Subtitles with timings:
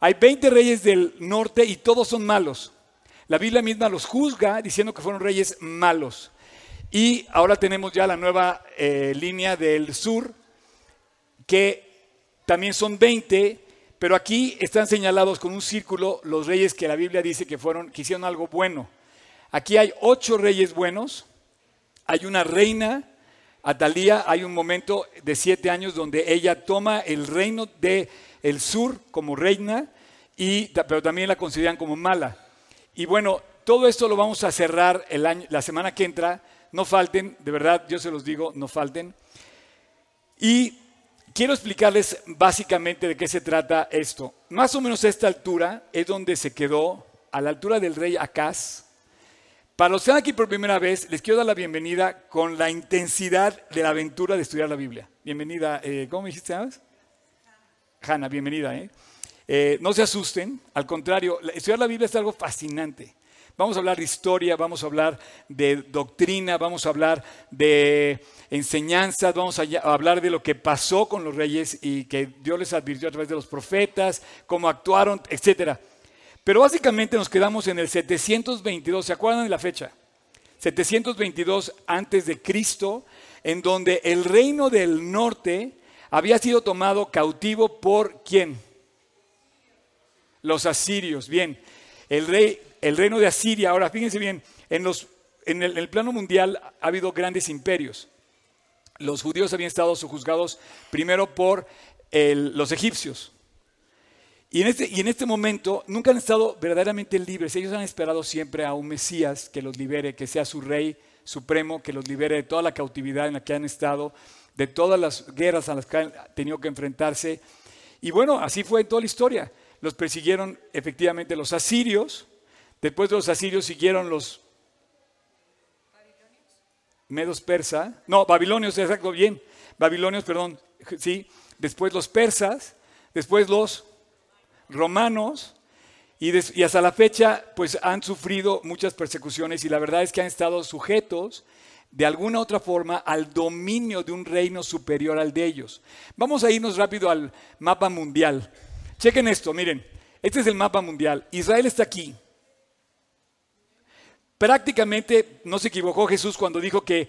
[0.00, 2.72] Hay 20 reyes del norte y todos son malos.
[3.26, 6.30] La Biblia misma los juzga diciendo que fueron reyes malos.
[6.90, 10.32] Y ahora tenemos ya la nueva eh, línea del sur,
[11.46, 11.88] que
[12.46, 13.58] también son 20,
[13.98, 17.90] pero aquí están señalados con un círculo los reyes que la Biblia dice que fueron,
[17.90, 18.88] que hicieron algo bueno.
[19.50, 21.26] Aquí hay ocho reyes buenos,
[22.06, 23.02] hay una reina,
[23.62, 28.08] Atalía, hay un momento de siete años donde ella toma el reino del
[28.42, 29.86] el sur como reina,
[30.36, 32.36] y, pero también la consideran como mala.
[32.94, 36.42] Y bueno, todo esto lo vamos a cerrar el año, la semana que entra.
[36.72, 39.14] No falten, de verdad, yo se los digo, no falten.
[40.38, 40.78] Y
[41.34, 44.34] quiero explicarles básicamente de qué se trata esto.
[44.50, 48.16] Más o menos a esta altura es donde se quedó, a la altura del rey
[48.16, 48.84] Acaz.
[49.76, 52.70] Para los que están aquí por primera vez, les quiero dar la bienvenida con la
[52.70, 55.08] intensidad de la aventura de estudiar la Biblia.
[55.24, 56.80] Bienvenida, eh, ¿cómo me dijiste antes?
[58.00, 58.74] Hanna, bienvenida.
[58.76, 58.90] ¿eh?
[59.46, 63.14] Eh, no se asusten, al contrario, estudiar la Biblia es algo fascinante.
[63.56, 69.34] Vamos a hablar de historia, vamos a hablar de doctrina, vamos a hablar de enseñanzas,
[69.34, 73.08] vamos a hablar de lo que pasó con los reyes y que Dios les advirtió
[73.08, 75.76] a través de los profetas, cómo actuaron, etc.
[76.44, 79.90] Pero básicamente nos quedamos en el 722, ¿se acuerdan de la fecha?
[80.58, 83.04] 722 antes de Cristo,
[83.42, 85.78] en donde el reino del norte
[86.10, 88.58] había sido tomado cautivo por quién?
[90.42, 91.28] los asirios.
[91.28, 91.58] Bien,
[92.08, 95.08] el, rey, el reino de Asiria, ahora fíjense bien, en, los,
[95.46, 98.08] en, el, plano mundial ha habido grandes imperios.
[98.98, 100.58] Los judíos habían estado sujuzgados
[100.90, 101.66] primero por
[102.10, 103.32] los egipcios.
[104.50, 107.54] Y en, este, y en este momento nunca han estado verdaderamente libres.
[107.54, 111.82] Ellos han esperado siempre a un Mesías que los libere, que sea su rey supremo,
[111.82, 114.14] que los libere de toda la cautividad en la que han estado,
[114.58, 117.40] de todas las guerras a las que han tenido que enfrentarse.
[118.00, 119.52] Y bueno, así fue toda la historia.
[119.80, 122.26] Los persiguieron efectivamente los asirios,
[122.82, 124.40] después de los asirios siguieron los
[127.06, 129.40] medos persa, no, babilonios, exacto, bien,
[129.78, 130.58] babilonios, perdón,
[130.98, 131.24] sí,
[131.56, 132.74] después los persas,
[133.14, 133.84] después los
[134.68, 135.54] romanos,
[136.18, 140.20] y, y, hasta la fecha, pues han sufrido muchas persecuciones y la verdad es que
[140.20, 141.44] han estado sujetos
[141.90, 145.82] de alguna otra forma al dominio de un reino superior al de ellos.
[146.16, 148.52] Vamos a irnos rápido al mapa mundial.
[148.98, 149.84] Chequen esto, miren,
[150.22, 151.26] este es el mapa mundial.
[151.30, 152.14] Israel está aquí.
[154.36, 157.08] Prácticamente no se equivocó Jesús cuando dijo que,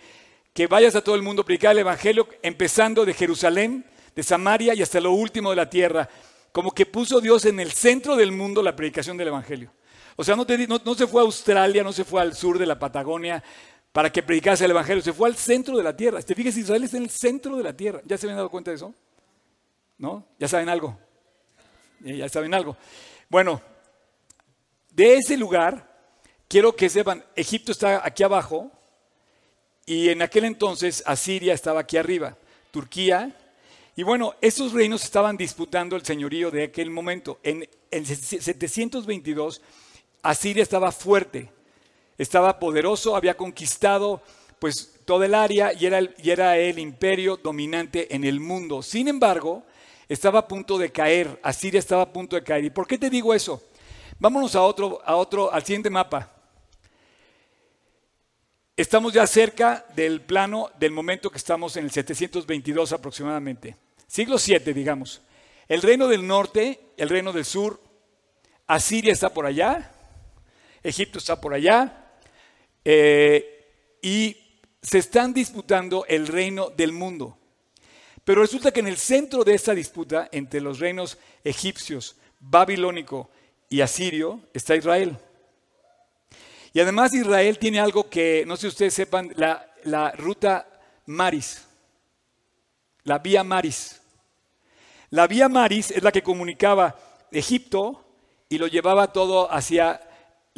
[0.53, 3.85] que vayas a todo el mundo a predicar el Evangelio, empezando de Jerusalén,
[4.15, 6.09] de Samaria y hasta lo último de la tierra.
[6.51, 9.71] Como que puso Dios en el centro del mundo la predicación del Evangelio.
[10.15, 12.77] O sea, no, no, se fue a Australia, no se fue al sur de la
[12.77, 13.43] Patagonia
[13.91, 16.21] para que predicase el Evangelio, se fue al centro de la tierra.
[16.21, 16.55] ¿Te fijas?
[16.57, 18.01] Israel está en el centro de la tierra.
[18.05, 18.93] ¿Ya se habían dado cuenta de eso?
[19.97, 20.25] ¿No?
[20.37, 20.97] ¿Ya saben algo?
[22.01, 22.77] ya saben algo.
[23.29, 23.61] Bueno,
[24.91, 25.89] de ese lugar,
[26.47, 28.71] quiero que sepan, Egipto está aquí abajo
[29.85, 32.37] y en aquel entonces Asiria estaba aquí arriba,
[32.71, 33.35] Turquía.
[33.95, 37.39] Y bueno, esos reinos estaban disputando el señorío de aquel momento.
[37.43, 39.61] En, en 722,
[40.21, 41.51] Asiria estaba fuerte,
[42.19, 44.21] estaba poderoso, había conquistado
[44.59, 48.83] pues todo el área y era y era el imperio dominante en el mundo.
[48.83, 49.63] Sin embargo,
[50.07, 52.65] estaba a punto de caer, Asiria estaba a punto de caer.
[52.65, 53.63] ¿Y por qué te digo eso?
[54.19, 56.29] Vámonos a otro, a otro, al siguiente mapa.
[58.75, 63.77] Estamos ya cerca del plano del momento que estamos en el 722 aproximadamente.
[64.07, 65.21] Siglo 7, digamos.
[65.67, 67.81] El reino del norte, el reino del sur,
[68.67, 69.91] Asiria está por allá,
[70.83, 71.98] Egipto está por allá,
[72.91, 74.35] eh, y
[74.81, 77.37] se están disputando el reino del mundo.
[78.23, 83.29] Pero resulta que en el centro de esta disputa entre los reinos egipcios, babilónico
[83.69, 85.15] y asirio está Israel.
[86.73, 90.67] Y además Israel tiene algo que, no sé si ustedes sepan, la, la ruta
[91.05, 91.67] Maris,
[93.03, 94.01] la vía Maris.
[95.11, 96.95] La vía Maris es la que comunicaba
[97.31, 98.03] Egipto
[98.49, 100.08] y lo llevaba todo hacia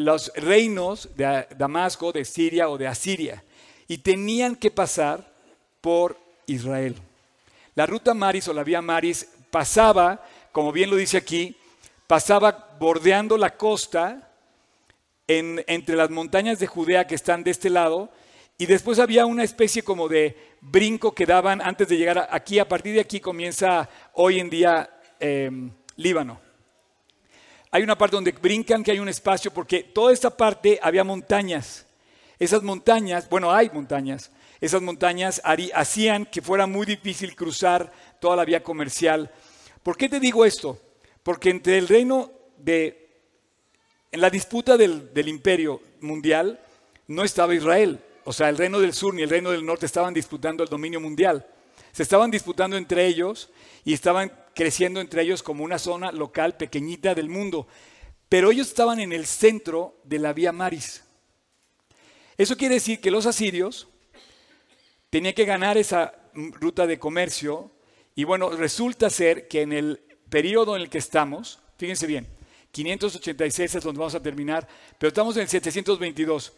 [0.05, 3.43] los reinos de Damasco, de Siria o de Asiria.
[3.87, 5.31] Y tenían que pasar
[5.81, 6.95] por Israel.
[7.75, 11.55] La ruta Maris o la vía Maris pasaba, como bien lo dice aquí,
[12.07, 14.29] pasaba bordeando la costa
[15.27, 18.11] entre las montañas de Judea que están de este lado
[18.57, 22.59] y después había una especie como de brinco que daban antes de llegar aquí.
[22.59, 24.89] A partir de aquí comienza hoy en día
[25.19, 26.50] em, Líbano.
[27.71, 31.85] Hay una parte donde brincan que hay un espacio porque toda esta parte había montañas.
[32.37, 34.29] Esas montañas, bueno, hay montañas,
[34.59, 35.41] esas montañas
[35.73, 39.31] hacían que fuera muy difícil cruzar toda la vía comercial.
[39.83, 40.77] ¿Por qué te digo esto?
[41.23, 43.09] Porque entre el reino de,
[44.11, 46.59] en la disputa del, del imperio mundial,
[47.07, 47.99] no estaba Israel.
[48.25, 50.99] O sea, el reino del sur ni el reino del norte estaban disputando el dominio
[50.99, 51.45] mundial.
[51.91, 53.49] Se estaban disputando entre ellos
[53.83, 57.67] y estaban creciendo entre ellos como una zona local pequeñita del mundo.
[58.29, 61.03] Pero ellos estaban en el centro de la vía Maris.
[62.37, 63.87] Eso quiere decir que los asirios
[65.09, 67.71] tenían que ganar esa ruta de comercio
[68.13, 69.99] y bueno, resulta ser que en el
[70.29, 72.27] periodo en el que estamos, fíjense bien,
[72.71, 74.67] 586 es donde vamos a terminar,
[74.99, 76.53] pero estamos en el 722.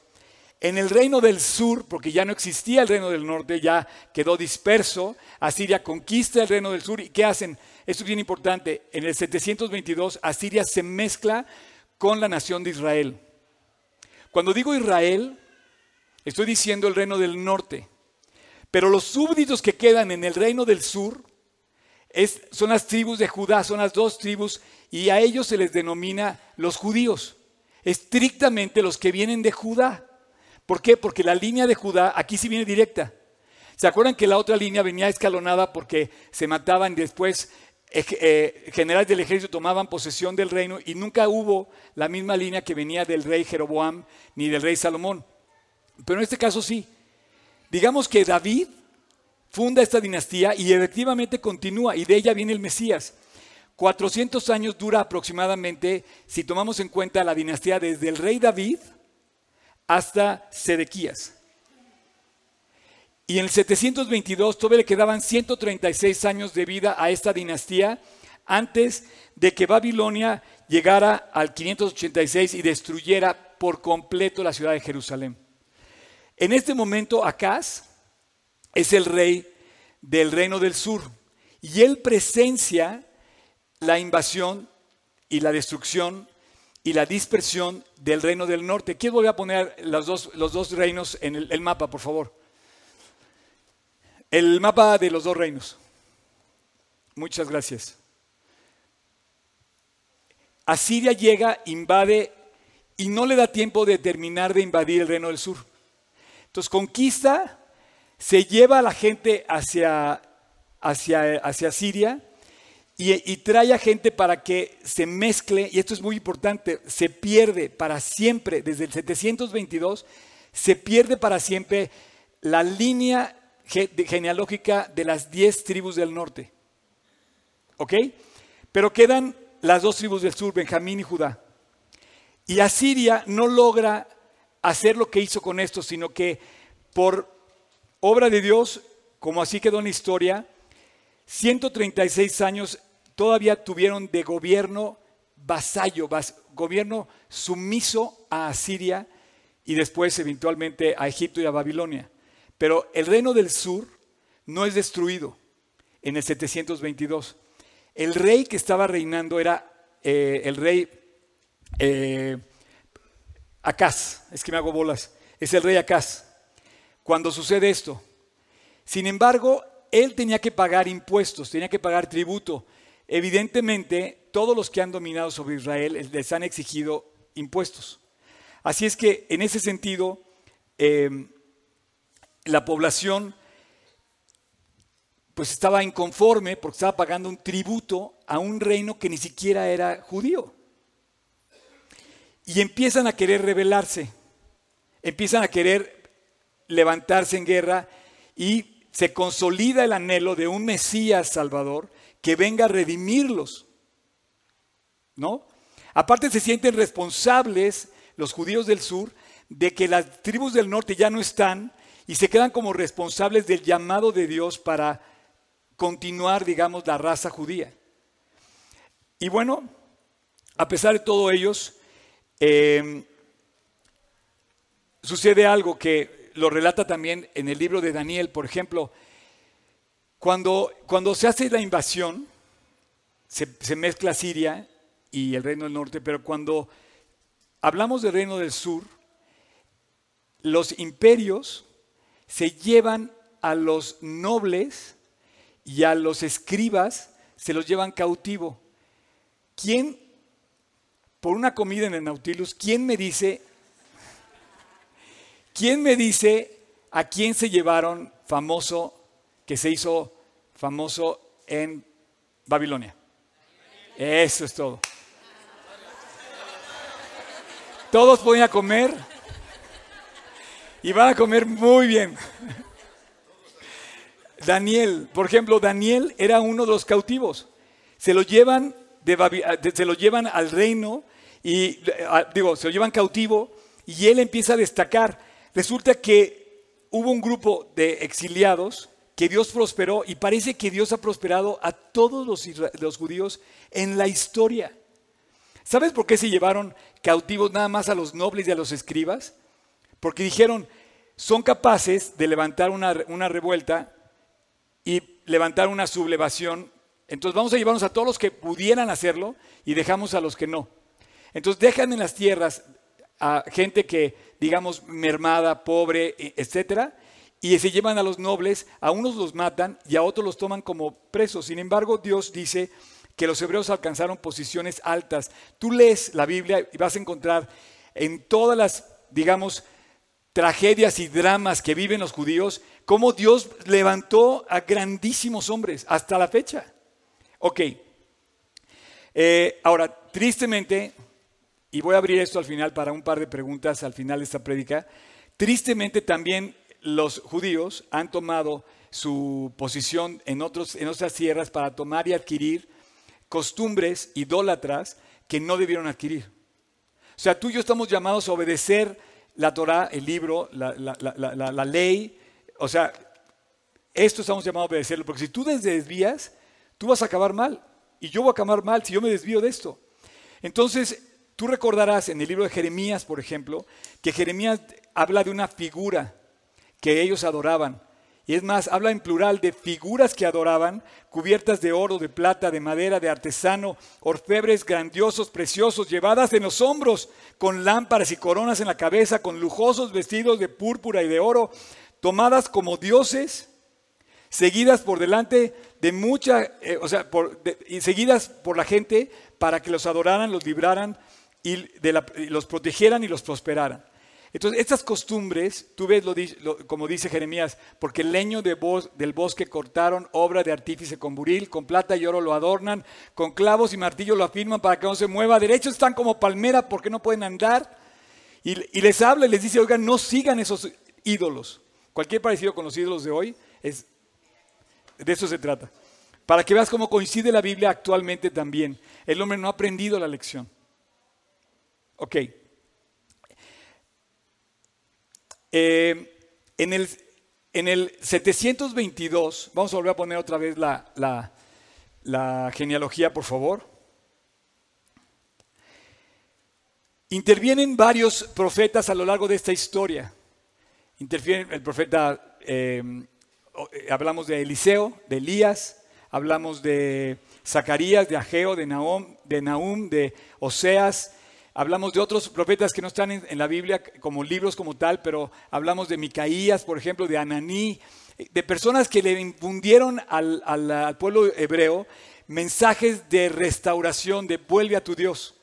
[0.59, 4.38] En el reino del sur, porque ya no existía el reino del norte, ya quedó
[4.38, 7.57] disperso, Asiria conquista el reino del sur y ¿qué hacen?
[7.85, 11.45] Esto es bien importante, en el 722 Asiria se mezcla
[11.97, 13.19] con la nación de Israel.
[14.31, 15.38] Cuando digo Israel,
[16.25, 17.88] estoy diciendo el reino del norte,
[18.71, 21.23] pero los súbditos que quedan en el reino del sur
[22.51, 24.61] son las tribus de Judá, son las dos tribus
[24.91, 27.38] y a ellos se les denomina los judíos,
[27.83, 30.07] estrictamente los que vienen de Judá.
[30.65, 30.98] ¿Por qué?
[30.98, 33.13] Porque la línea de Judá aquí sí viene directa.
[33.75, 37.51] ¿Se acuerdan que la otra línea venía escalonada porque se mataban después
[37.95, 42.74] eh, generales del ejército tomaban posesión del reino y nunca hubo la misma línea que
[42.74, 44.06] venía del rey Jeroboam
[44.36, 45.25] ni del rey Salomón?
[46.06, 46.88] Pero en este caso sí.
[47.69, 48.68] Digamos que David
[49.50, 53.13] funda esta dinastía y efectivamente continúa y de ella viene el Mesías.
[53.75, 58.77] 400 años dura aproximadamente si tomamos en cuenta la dinastía desde el rey David
[59.88, 61.33] hasta Sedequías.
[63.25, 68.01] Y en el 722 todavía le quedaban 136 años de vida a esta dinastía
[68.45, 75.38] antes de que Babilonia llegara al 586 y destruyera por completo la ciudad de Jerusalén.
[76.36, 77.89] En este momento Acaz
[78.74, 79.47] es el rey
[80.01, 81.01] del reino del sur
[81.62, 83.07] y él presencia
[83.79, 84.69] la invasión
[85.29, 86.27] y la destrucción
[86.83, 88.97] y la dispersión del reino del norte.
[88.97, 92.33] Quiero volver a poner los dos, los dos reinos en el, el mapa, por favor.
[94.29, 95.77] El mapa de los dos reinos.
[97.15, 97.97] Muchas gracias.
[100.65, 102.33] Asiria llega, invade
[102.97, 105.57] y no le da tiempo de terminar de invadir el reino del sur.
[106.47, 107.59] Entonces conquista,
[108.17, 110.21] se lleva a la gente hacia,
[110.81, 112.21] hacia, hacia Siria
[112.95, 117.69] y, trae a gente para que se mezcle, y esto es muy importante, se pierde
[117.69, 120.06] para siempre, desde el 722,
[120.51, 121.90] se pierde para siempre
[122.42, 123.36] la línea
[123.66, 126.51] genealógica de las diez tribus del norte.
[127.78, 127.94] ¿Ok?
[128.72, 131.44] Pero quedan las dos tribus del sur, Benjamín y Judá.
[132.46, 134.07] Y Asiria no logra
[134.62, 136.39] hacer lo que hizo con esto, sino que
[136.94, 137.28] por
[138.01, 138.81] obra de Dios,
[139.18, 140.48] como así quedó en la historia,
[141.25, 142.80] 136 años
[143.16, 145.00] todavía tuvieron de gobierno
[145.36, 146.10] vasallo,
[146.54, 149.08] gobierno sumiso a Asiria
[149.66, 152.10] y después eventualmente a Egipto y a Babilonia.
[152.58, 153.88] Pero el reino del sur
[154.46, 155.38] no es destruido
[156.02, 157.36] en el 722.
[157.96, 159.72] El rey que estaba reinando era
[160.04, 160.90] eh, el rey
[161.80, 162.38] eh,
[164.31, 166.25] es que me hago bolas, es el rey Acaz.
[167.02, 168.02] Cuando sucede esto,
[168.86, 172.66] sin embargo, él tenía que pagar impuestos, tenía que pagar tributo.
[173.07, 177.06] Evidentemente, todos los que han dominado sobre Israel les han exigido
[177.36, 178.00] impuestos.
[178.63, 180.20] Así es que, en ese sentido,
[180.79, 181.29] em,
[182.46, 183.36] la población
[185.36, 190.01] pues estaba inconforme porque estaba pagando un tributo a un reino que ni siquiera era
[190.01, 190.53] judío.
[192.46, 194.10] Y empiezan a querer rebelarse,
[195.03, 196.12] empiezan a querer
[196.67, 197.88] levantarse en guerra
[198.36, 203.65] y se consolida el anhelo de un Mesías Salvador que venga a redimirlos.
[205.17, 205.45] ¿No?
[205.93, 209.12] Aparte se sienten responsables los judíos del sur
[209.50, 211.73] de que las tribus del norte ya no están
[212.07, 215.01] y se quedan como responsables del llamado de Dios para
[215.75, 217.73] continuar, digamos, la raza judía.
[219.19, 219.67] Y bueno,
[220.55, 221.75] a pesar de todo ellos,
[222.45, 223.05] Em,
[225.01, 228.92] sucede algo que lo relata también en el libro de Daniel, por ejemplo,
[230.20, 232.28] cuando, cuando se hace la invasión,
[233.28, 234.68] se, se mezcla Siria
[235.12, 236.70] y el reino del norte, pero cuando
[237.62, 238.84] hablamos del reino del sur,
[240.42, 241.66] los imperios
[242.28, 243.12] se llevan
[243.42, 244.96] a los nobles
[245.66, 248.60] y a los escribas, se los llevan cautivo.
[249.56, 250.04] ¿Quién
[251.24, 253.42] por una comida en el Nautilus, ¿quién me dice,
[255.53, 256.60] quién me dice
[256.91, 258.93] a quién se llevaron famoso,
[259.45, 260.13] que se hizo
[260.55, 261.86] famoso en
[262.45, 262.95] Babilonia?
[263.98, 264.79] Eso es todo.
[267.91, 268.91] Todos pueden comer
[270.81, 272.17] y van a comer muy bien.
[274.45, 277.48] Daniel, por ejemplo, Daniel era uno de los cautivos.
[277.98, 278.75] Se lo llevan,
[279.74, 281.03] se lo llevan al reino
[281.43, 281.79] y
[282.33, 283.55] digo, se lo llevan cautivo
[283.86, 285.19] y él empieza a destacar.
[285.53, 290.98] Resulta que hubo un grupo de exiliados que Dios prosperó y parece que Dios ha
[290.98, 293.39] prosperado a todos los, judíos
[293.72, 294.75] en la historia.
[295.63, 299.36] ¿Sabes por qué se llevaron cautivos nada más a los nobles y a los escribas?
[300.00, 300.67] Porque dijeron,
[301.15, 303.93] son capaces de levantar una, una revuelta
[304.83, 306.72] y levantar una sublevación.
[307.07, 310.48] Entonces vamos a llevarnos a todos los que pudieran hacerlo y dejamos a los que
[310.48, 310.67] no.
[311.33, 312.63] Entonces dejan en las tierras
[313.19, 316.97] a gente que, digamos, mermada, pobre, e, etcétera,
[317.39, 320.62] y se llevan a los nobles, a unos los matan y a otros los toman
[320.62, 321.45] como presos.
[321.45, 322.69] Sin embargo, Dios dice
[323.15, 325.31] que los hebreos alcanzaron posiciones altas.
[325.59, 327.47] Tú lees la Biblia y vas a encontrar
[327.95, 329.63] en todas las, digamos,
[330.33, 336.27] tragedias y dramas que viven los judíos, cómo Dios levantó a grandísimos hombres hasta la
[336.27, 336.65] fecha.
[337.39, 337.62] Ok.
[339.13, 340.93] Eh, ahora, tristemente,
[341.74, 344.25] y voy a abrir esto al final para un par de preguntas al final de
[344.25, 344.86] esta prédica.
[345.38, 352.08] Tristemente también los judíos han tomado su posición en, otros, en otras tierras para tomar
[352.08, 352.70] y adquirir
[353.27, 356.32] costumbres idólatras que no debieron adquirir.
[357.10, 359.00] O sea, tú y yo estamos llamados a obedecer
[359.34, 362.20] la Torah, el libro, la, la ley.
[362.60, 362.94] O sea,
[363.96, 366.34] esto estamos llamados a obedecerlo, porque si tú desvías,
[366.77, 367.65] tú vas a acabar mal.
[368.00, 369.80] Y yo voy a acabar mal si yo me desvío de esto.
[370.44, 373.66] Entonces, Tú recordarás en el libro de Jeremías, por ejemplo,
[374.02, 374.62] que Jeremías
[374.94, 376.13] habla de una figura
[376.80, 377.82] que ellos adoraban.
[378.25, 382.52] Y es más, habla en plural de figuras que adoraban, cubiertas de oro, de plata,
[382.52, 388.62] de madera, de artesano, orfebres grandiosos, preciosos, llevadas en los hombros, con lámparas y coronas
[388.62, 391.52] en la cabeza, con lujosos vestidos de púrpura y de oro,
[392.00, 393.50] tomadas como dioses,
[394.30, 397.10] seguidas por delante de mucha, eh, o sea,
[397.68, 400.98] y seguidas por la gente para que los adoraran, los libraran
[401.43, 401.67] y,
[402.29, 403.83] los protegieran y los prosperaran.
[404.31, 406.03] Entonces, estas costumbres, tú ves
[406.41, 408.57] lo, como dice Jeremías, porque el leño de
[408.95, 412.83] del bosque cortaron, obra de artífice con buril, con plata y oro lo adornan,
[413.13, 416.67] con clavos y martillo lo afirman para que no se mueva, derechos están como palmera
[416.67, 417.77] porque no pueden andar.
[418.43, 420.67] Y, y les habla y les dice, oigan, no sigan esos
[421.03, 421.62] ídolos.
[421.93, 423.85] Cualquier parecido con los ídolos de hoy, es,
[424.97, 425.69] de eso se trata.
[426.25, 428.79] Para que veas cómo coincide la Biblia actualmente también.
[429.05, 430.50] El hombre no ha aprendido la lección.
[431.97, 432.15] Ok.
[435.51, 436.17] Eh,
[436.57, 436.89] en, el,
[437.53, 443.69] en, el, 722, vamos a volver a poner otra vez la, la, genealogía, por favor.
[447.09, 450.12] Intervienen varios profetas a lo largo de esta historia.
[450.97, 452.81] Interviene el profeta, eh,
[453.71, 459.89] eh, hablamos de Eliseo, de Elías, hablamos de Zacarías, de Ageo, de Nahum, de, Nahum,
[459.89, 461.13] de Oseas,
[461.55, 465.31] Hablamos de otros profetas que no están en, la Biblia como libros como tal, pero
[465.51, 467.79] hablamos de Micaías, por ejemplo, de Ananí,
[468.31, 471.86] de personas que le infundieron al, pueblo hebreo
[472.25, 475.36] mensajes de restauración, de vuelve a tu Dios.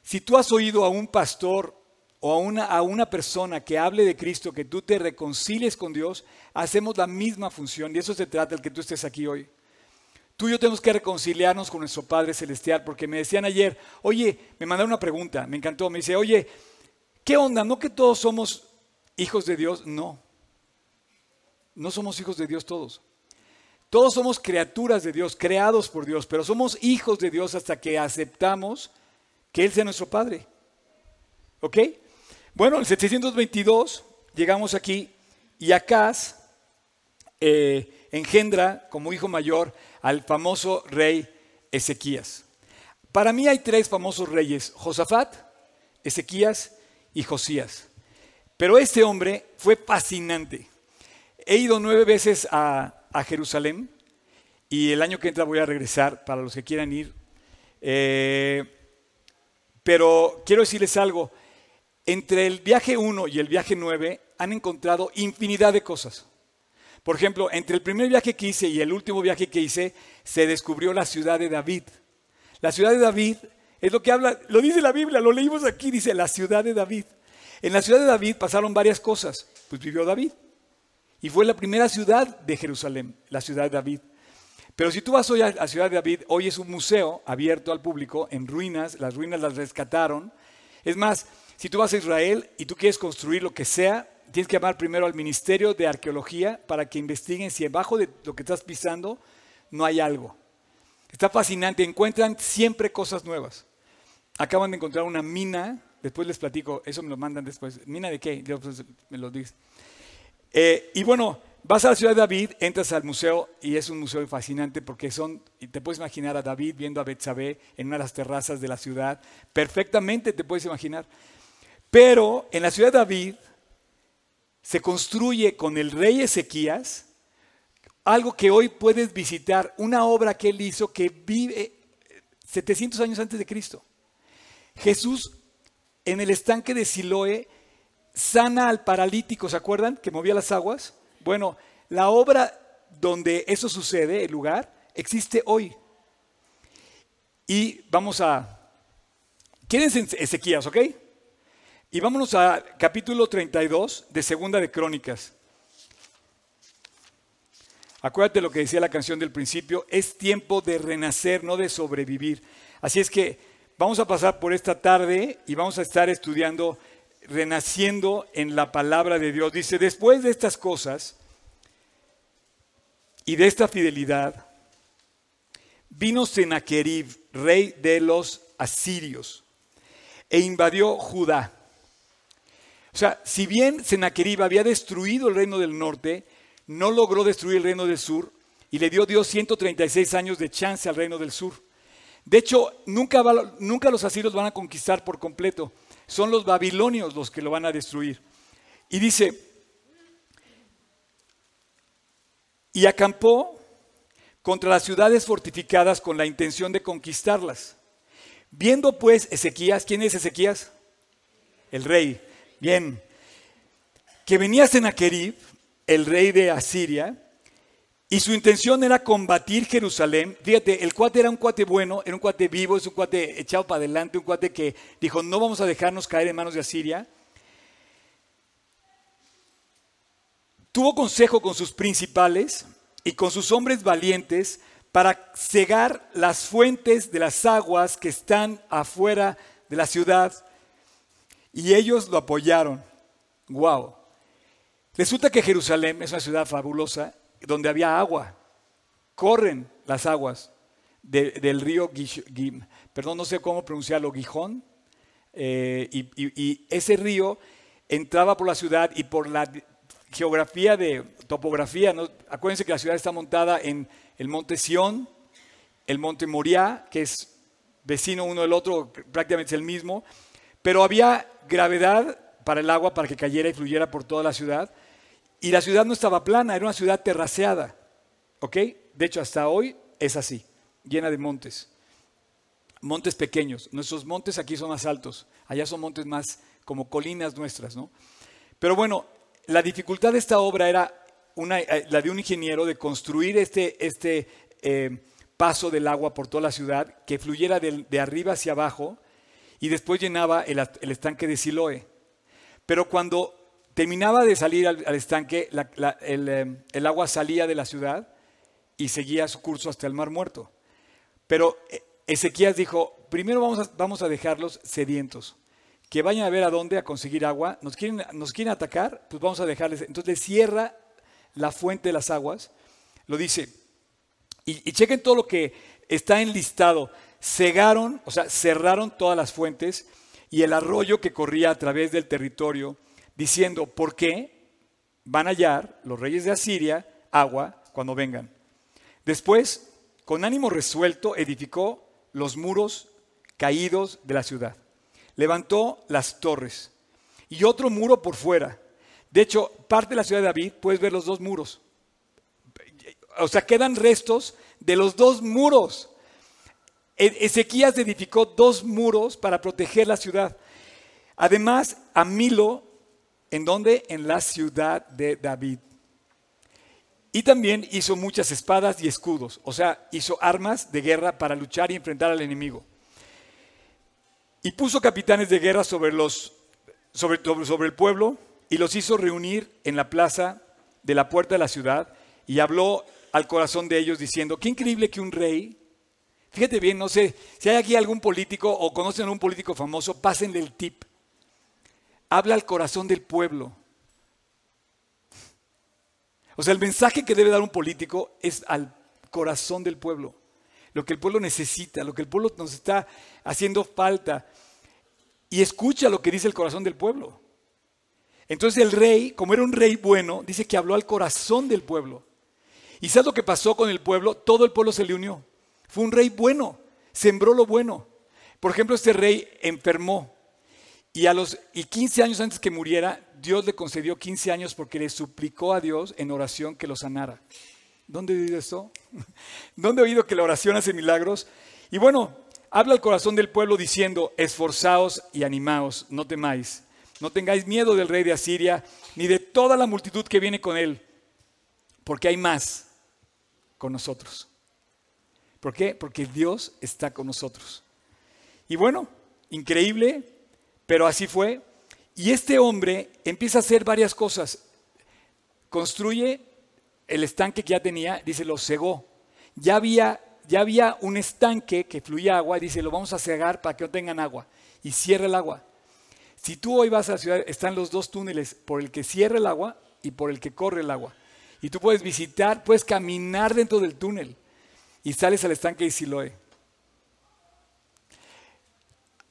[0.00, 1.76] Si tú has oído a un pastor
[2.20, 5.92] o a una, a una, persona que hable de Cristo, que tú te reconcilies con
[5.92, 7.96] Dios, hacemos la misma función.
[7.96, 9.48] Y eso se trata el que tú estés aquí hoy.
[10.42, 14.36] Tú y yo tenemos que reconciliarnos con nuestro Padre Celestial, porque me decían ayer, oye,
[14.58, 16.48] me mandaron una pregunta, me encantó, me dice, oye,
[17.22, 17.62] ¿qué onda?
[17.62, 18.66] ¿No que todos somos
[19.16, 19.86] hijos de Dios?
[19.86, 20.20] No,
[21.76, 23.02] no somos hijos de Dios todos.
[23.88, 27.96] Todos somos criaturas de Dios, creados por Dios, pero somos hijos de Dios hasta que
[27.96, 28.90] aceptamos
[29.52, 30.44] que Él sea nuestro Padre.
[31.60, 31.78] ¿Ok?
[32.52, 35.08] Bueno, en 722 llegamos aquí
[35.60, 36.34] y Acaz
[37.40, 39.72] eh, engendra como hijo mayor
[40.02, 41.28] al famoso rey
[41.70, 42.44] Ezequías.
[43.12, 45.34] Para mí hay tres famosos reyes, Josafat,
[46.04, 46.76] Ezequías
[47.14, 47.88] y Josías.
[48.56, 50.68] Pero este hombre fue fascinante.
[51.46, 53.90] He ido nueve veces a, Jerusalén
[54.70, 57.12] y el año que entra voy a regresar para los que quieran ir.
[57.82, 58.64] Eh,
[59.82, 61.30] pero quiero decirles algo,
[62.06, 66.26] entre el viaje 1 y el viaje 9 han encontrado infinidad de cosas.
[67.02, 70.46] Por ejemplo, entre el primer viaje que hice y el último viaje que hice, se
[70.46, 71.82] descubrió la ciudad de David.
[72.60, 73.36] La ciudad de David
[73.80, 76.74] es lo que habla, lo dice la Biblia, lo leímos aquí, dice la ciudad de
[76.74, 77.04] David.
[77.60, 79.48] En la ciudad de David pasaron varias cosas.
[79.68, 80.32] Pues vivió David.
[81.20, 84.00] Y fue la primera ciudad de Jerusalén, la ciudad de David.
[84.74, 87.72] Pero si tú vas hoy a la ciudad de David, hoy es un museo abierto
[87.72, 90.32] al público, en ruinas, las ruinas las rescataron.
[90.84, 94.48] Es más, si tú vas a Israel y tú quieres construir lo que sea, tienes
[94.48, 98.42] que llamar primero al Ministerio de Arqueología para que investiguen si debajo de lo que
[98.42, 99.18] estás pisando
[99.70, 100.36] no hay algo.
[101.10, 103.66] Está fascinante, encuentran siempre cosas nuevas.
[104.38, 107.86] Acaban de encontrar una mina, después les platico, eso me lo mandan después.
[107.86, 108.42] ¿Mina de qué?
[108.42, 109.54] Yo, pues, me lo dices.
[110.50, 114.00] Eh, y bueno, vas a la ciudad de David, entras al museo y es un
[114.00, 118.04] museo fascinante porque son, te puedes imaginar a David viendo a Betsabé en una de
[118.04, 119.20] las terrazas de la ciudad,
[119.52, 121.06] perfectamente te puedes imaginar.
[121.90, 123.34] Pero en la ciudad de David
[124.62, 127.06] se construye con el rey Ezequías
[128.04, 131.72] algo que hoy puedes visitar, una obra que él hizo que vive
[132.44, 133.84] 700 años antes de Cristo.
[134.76, 135.32] Jesús
[136.04, 137.48] en el estanque de Siloé
[138.14, 139.96] sana al paralítico, ¿se acuerdan?
[139.96, 140.94] Que movía las aguas.
[141.20, 141.56] Bueno,
[141.88, 142.58] la obra
[143.00, 145.74] donde eso sucede, el lugar, existe hoy.
[147.46, 148.58] Y vamos a...
[149.68, 150.76] Quédense Ezequías, ¿ok?
[151.94, 155.34] Y vámonos a capítulo 32 de Segunda de Crónicas.
[158.00, 162.42] Acuérdate lo que decía la canción del principio, es tiempo de renacer, no de sobrevivir.
[162.80, 163.38] Así es que
[163.76, 166.78] vamos a pasar por esta tarde y vamos a estar estudiando
[167.24, 169.52] renaciendo en la palabra de Dios.
[169.52, 171.16] Dice, después de estas cosas
[173.26, 174.46] y de esta fidelidad,
[175.90, 179.44] vino Sennacherib, rey de los asirios,
[180.30, 181.58] e invadió Judá.
[182.92, 186.26] O sea, si bien Sennacherib había destruido el reino del norte,
[186.66, 188.32] no logró destruir el reino del sur
[188.70, 191.54] y le dio Dios 136 años de chance al reino del sur.
[192.24, 193.22] De hecho, nunca,
[193.58, 195.72] nunca los asirios van a conquistar por completo
[196.12, 198.20] son los babilonios los que lo van a destruir.
[198.90, 199.32] Y dice,
[202.72, 203.58] y acampó
[204.42, 207.76] contra las ciudades fortificadas con la intención de conquistarlas.
[208.50, 210.72] Viendo pues Ezequías, ¿quién es Ezequías?
[211.70, 212.20] El rey.
[212.62, 213.02] Bien.
[214.24, 215.34] Que venía Sennacherib,
[215.84, 217.20] el rey de Asiria,
[218.08, 220.38] y su intención era combatir Jerusalén.
[220.44, 223.66] Fíjate, el cuate era un cuate bueno, era un cuate vivo, es un cuate echado
[223.66, 227.04] para adelante, un cuate que dijo, no vamos a dejarnos caer en manos de Asiria.
[230.70, 232.64] Tuvo consejo con sus principales
[233.02, 234.60] y con sus hombres valientes
[234.92, 239.36] para cegar las fuentes de las aguas que están afuera
[239.68, 240.32] de la ciudad.
[241.52, 242.82] Y ellos lo apoyaron.
[243.48, 243.94] Wow.
[244.94, 248.36] Resulta que Jerusalén es una ciudad fabulosa donde había agua.
[249.14, 250.52] Corren las aguas
[251.02, 251.90] del río,
[252.92, 254.64] perdón, no sé cómo pronunciarlo, Gijón.
[255.32, 257.38] Eh, y, ese río
[257.88, 259.50] entraba por la ciudad y por la
[260.10, 261.94] geografía de topografía.
[262.28, 265.08] Acuérdense que la ciudad está montada en el monte Sión,
[265.86, 267.34] el monte Moriah, que es
[267.84, 270.04] vecino uno del otro, prácticamente es el mismo.
[270.62, 274.72] Pero había gravedad para el agua para que cayera y fluyera por toda la ciudad.
[275.40, 277.76] Y la ciudad no estaba plana, era una ciudad terraceada.
[278.40, 278.56] ¿Ok?
[278.94, 280.44] De hecho, hasta hoy es así,
[280.84, 281.70] llena de montes.
[282.80, 283.68] Montes pequeños.
[283.72, 285.26] Nuestros montes aquí son más altos.
[285.46, 287.90] Allá son montes más como colinas nuestras, ¿no?
[288.58, 289.06] Pero bueno,
[289.46, 293.84] la dificultad de esta obra era una, eh, la de un ingeniero de construir este,
[293.84, 294.28] este
[294.62, 295.04] eh,
[295.36, 298.98] paso del agua por toda la ciudad, que fluyera de, arriba hacia abajo
[299.62, 300.58] y después llenaba el,
[300.90, 301.86] estanque de Siloé.
[302.66, 303.32] Pero cuando
[303.74, 305.48] terminaba de salir al, estanque,
[306.00, 308.08] eh, el, agua salía de la ciudad
[308.76, 310.50] y seguía su curso hasta el mar muerto.
[311.28, 313.40] Pero eh, Ezequías dijo, primero
[313.76, 315.36] vamos a, dejarlos sedientos,
[315.88, 319.46] que vayan a ver a dónde a conseguir agua, nos quieren, atacar, pues vamos a
[319.46, 319.82] dejarles.
[319.82, 320.76] Entonces cierra
[321.34, 322.50] la fuente de las aguas,
[323.06, 323.48] lo dice,
[324.44, 325.54] y chequen todo lo que
[325.88, 326.90] está enlistado,
[327.22, 329.86] cegaron, o sea, cerraron todas las fuentes
[330.28, 332.76] y el arroyo que corría a través del territorio
[333.14, 334.50] diciendo, ¿por qué
[335.04, 338.34] van a hallar los reyes de Asiria agua cuando vengan?
[339.04, 339.70] Después,
[340.04, 342.88] con ánimo resuelto, edificó los muros
[343.36, 344.56] caídos de la ciudad.
[345.14, 346.72] Levantó las torres
[347.28, 348.60] y otro muro por fuera.
[349.10, 351.60] De hecho, parte de la ciudad de David puedes ver los dos muros.
[353.18, 355.90] O sea, quedan restos de los dos muros.
[357.06, 360.36] Ezequías edificó dos muros para proteger la ciudad.
[361.16, 362.72] Además, a Milo
[363.32, 363.82] ¿En dónde?
[363.88, 365.58] En la ciudad de David.
[367.12, 371.70] Y también hizo muchas espadas y escudos, o sea, hizo armas de guerra para luchar
[371.70, 372.62] y enfrentar al enemigo.
[374.42, 376.34] Y puso capitanes de guerra sobre, los,
[376.92, 378.18] sobre, sobre el pueblo
[378.50, 380.42] y los hizo reunir en la plaza
[380.82, 381.94] de la puerta de la ciudad
[382.26, 385.56] y habló al corazón de ellos diciendo, qué increíble que un rey,
[386.32, 390.00] fíjate bien, no sé, si hay aquí algún político o conocen a un político famoso,
[390.00, 390.84] pásenle el tip.
[392.08, 393.52] Habla al corazón del pueblo.
[396.36, 398.74] O sea, el mensaje que debe dar un político es al
[399.10, 400.14] corazón del pueblo.
[400.72, 402.86] Lo que el pueblo necesita, lo que el pueblo nos está
[403.24, 404.26] haciendo falta.
[405.28, 407.20] Y escucha lo que dice el corazón del pueblo.
[408.28, 412.02] Entonces el rey, como era un rey bueno, dice que habló al corazón del pueblo.
[412.80, 414.14] ¿Y sabes lo que pasó con el pueblo?
[414.14, 415.24] Todo el pueblo se le unió.
[415.72, 416.58] Fue un rey bueno,
[416.92, 417.86] sembró lo bueno.
[418.40, 420.14] Por ejemplo, este rey enfermó
[420.92, 424.78] y a los y 15 años antes que muriera, Dios le concedió 15 años porque
[424.78, 427.22] le suplicó a Dios en oración que lo sanara.
[427.86, 428.70] ¿Dónde he oído esto?
[429.56, 431.26] ¿Dónde he oído que la oración hace milagros?
[431.70, 432.14] Y bueno,
[432.50, 436.64] habla al corazón del pueblo diciendo, esforzaos y animaos, no temáis.
[437.00, 438.62] No tengáis miedo del rey de Asiria,
[438.94, 440.82] ni de toda la multitud que viene con él,
[441.82, 442.68] porque hay más
[443.56, 444.28] con nosotros.
[445.42, 445.74] ¿Por qué?
[445.74, 447.64] Porque Dios está con nosotros.
[448.46, 448.86] Y bueno,
[449.30, 450.04] increíble,
[450.66, 451.40] pero así fue.
[451.96, 454.44] Y este hombre empieza a hacer varias cosas.
[455.48, 456.20] Construye
[456.86, 458.86] el estanque que ya tenía, dice, lo cegó.
[459.34, 459.98] Ya había,
[460.80, 464.28] un estanque que fluía agua, dice, lo vamos a cegar para que no tengan agua.
[464.62, 465.42] Y cierra el agua.
[466.14, 469.18] Si tú hoy vas a la ciudad, están los dos túneles, por el que cierra
[469.18, 470.94] el agua y por el que corre el agua.
[471.40, 474.16] Y tú puedes visitar, puedes caminar dentro del túnel
[474.82, 476.12] y sales al estanque de Siloé.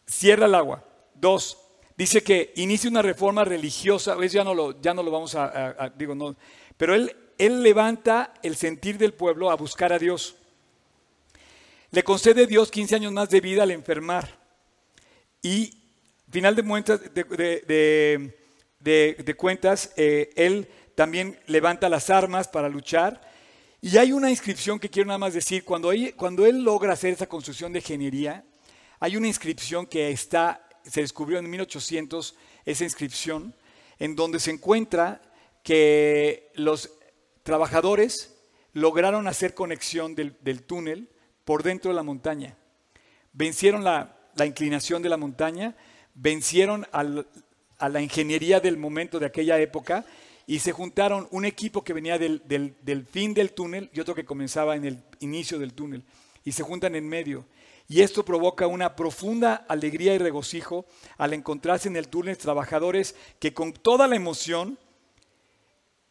[0.05, 0.83] Cierra el agua.
[1.15, 1.57] Dos,
[1.95, 4.31] dice que inicia una reforma religiosa, ¿ves?
[4.31, 6.35] Ya no lo, ya no lo vamos a, digo, no,
[6.77, 10.35] pero él, él levanta el sentir del pueblo a buscar a Dios.
[11.91, 14.39] Le concede Dios 15 años más de vida al enfermar.
[15.41, 15.77] Y
[16.29, 16.63] final de,
[19.35, 23.21] cuentas, eh, él también levanta las armas para luchar.
[23.81, 27.13] Y hay una inscripción que quiero nada más decir, cuando él, cuando él logra hacer
[27.13, 28.45] esa construcción de ingeniería,
[28.99, 33.53] hay una inscripción que está se descubrió en 1800 esa inscripción,
[33.99, 35.21] en donde se encuentra
[35.63, 36.91] que los
[37.43, 38.35] trabajadores
[38.73, 41.09] lograron hacer conexión del, túnel
[41.45, 42.57] por dentro de la montaña.
[43.33, 45.75] Vencieron la, inclinación de la montaña,
[46.15, 50.05] vencieron a la ingeniería del momento de aquella época
[50.51, 54.25] y se juntaron un equipo que venía del, del, fin del túnel y otro que
[54.25, 56.03] comenzaba en el inicio del túnel.
[56.43, 57.45] Y se juntan en medio.
[57.87, 60.85] Y esto provoca una profunda alegría y regocijo
[61.17, 64.77] al encontrarse en el túnel trabajadores que con toda la emoción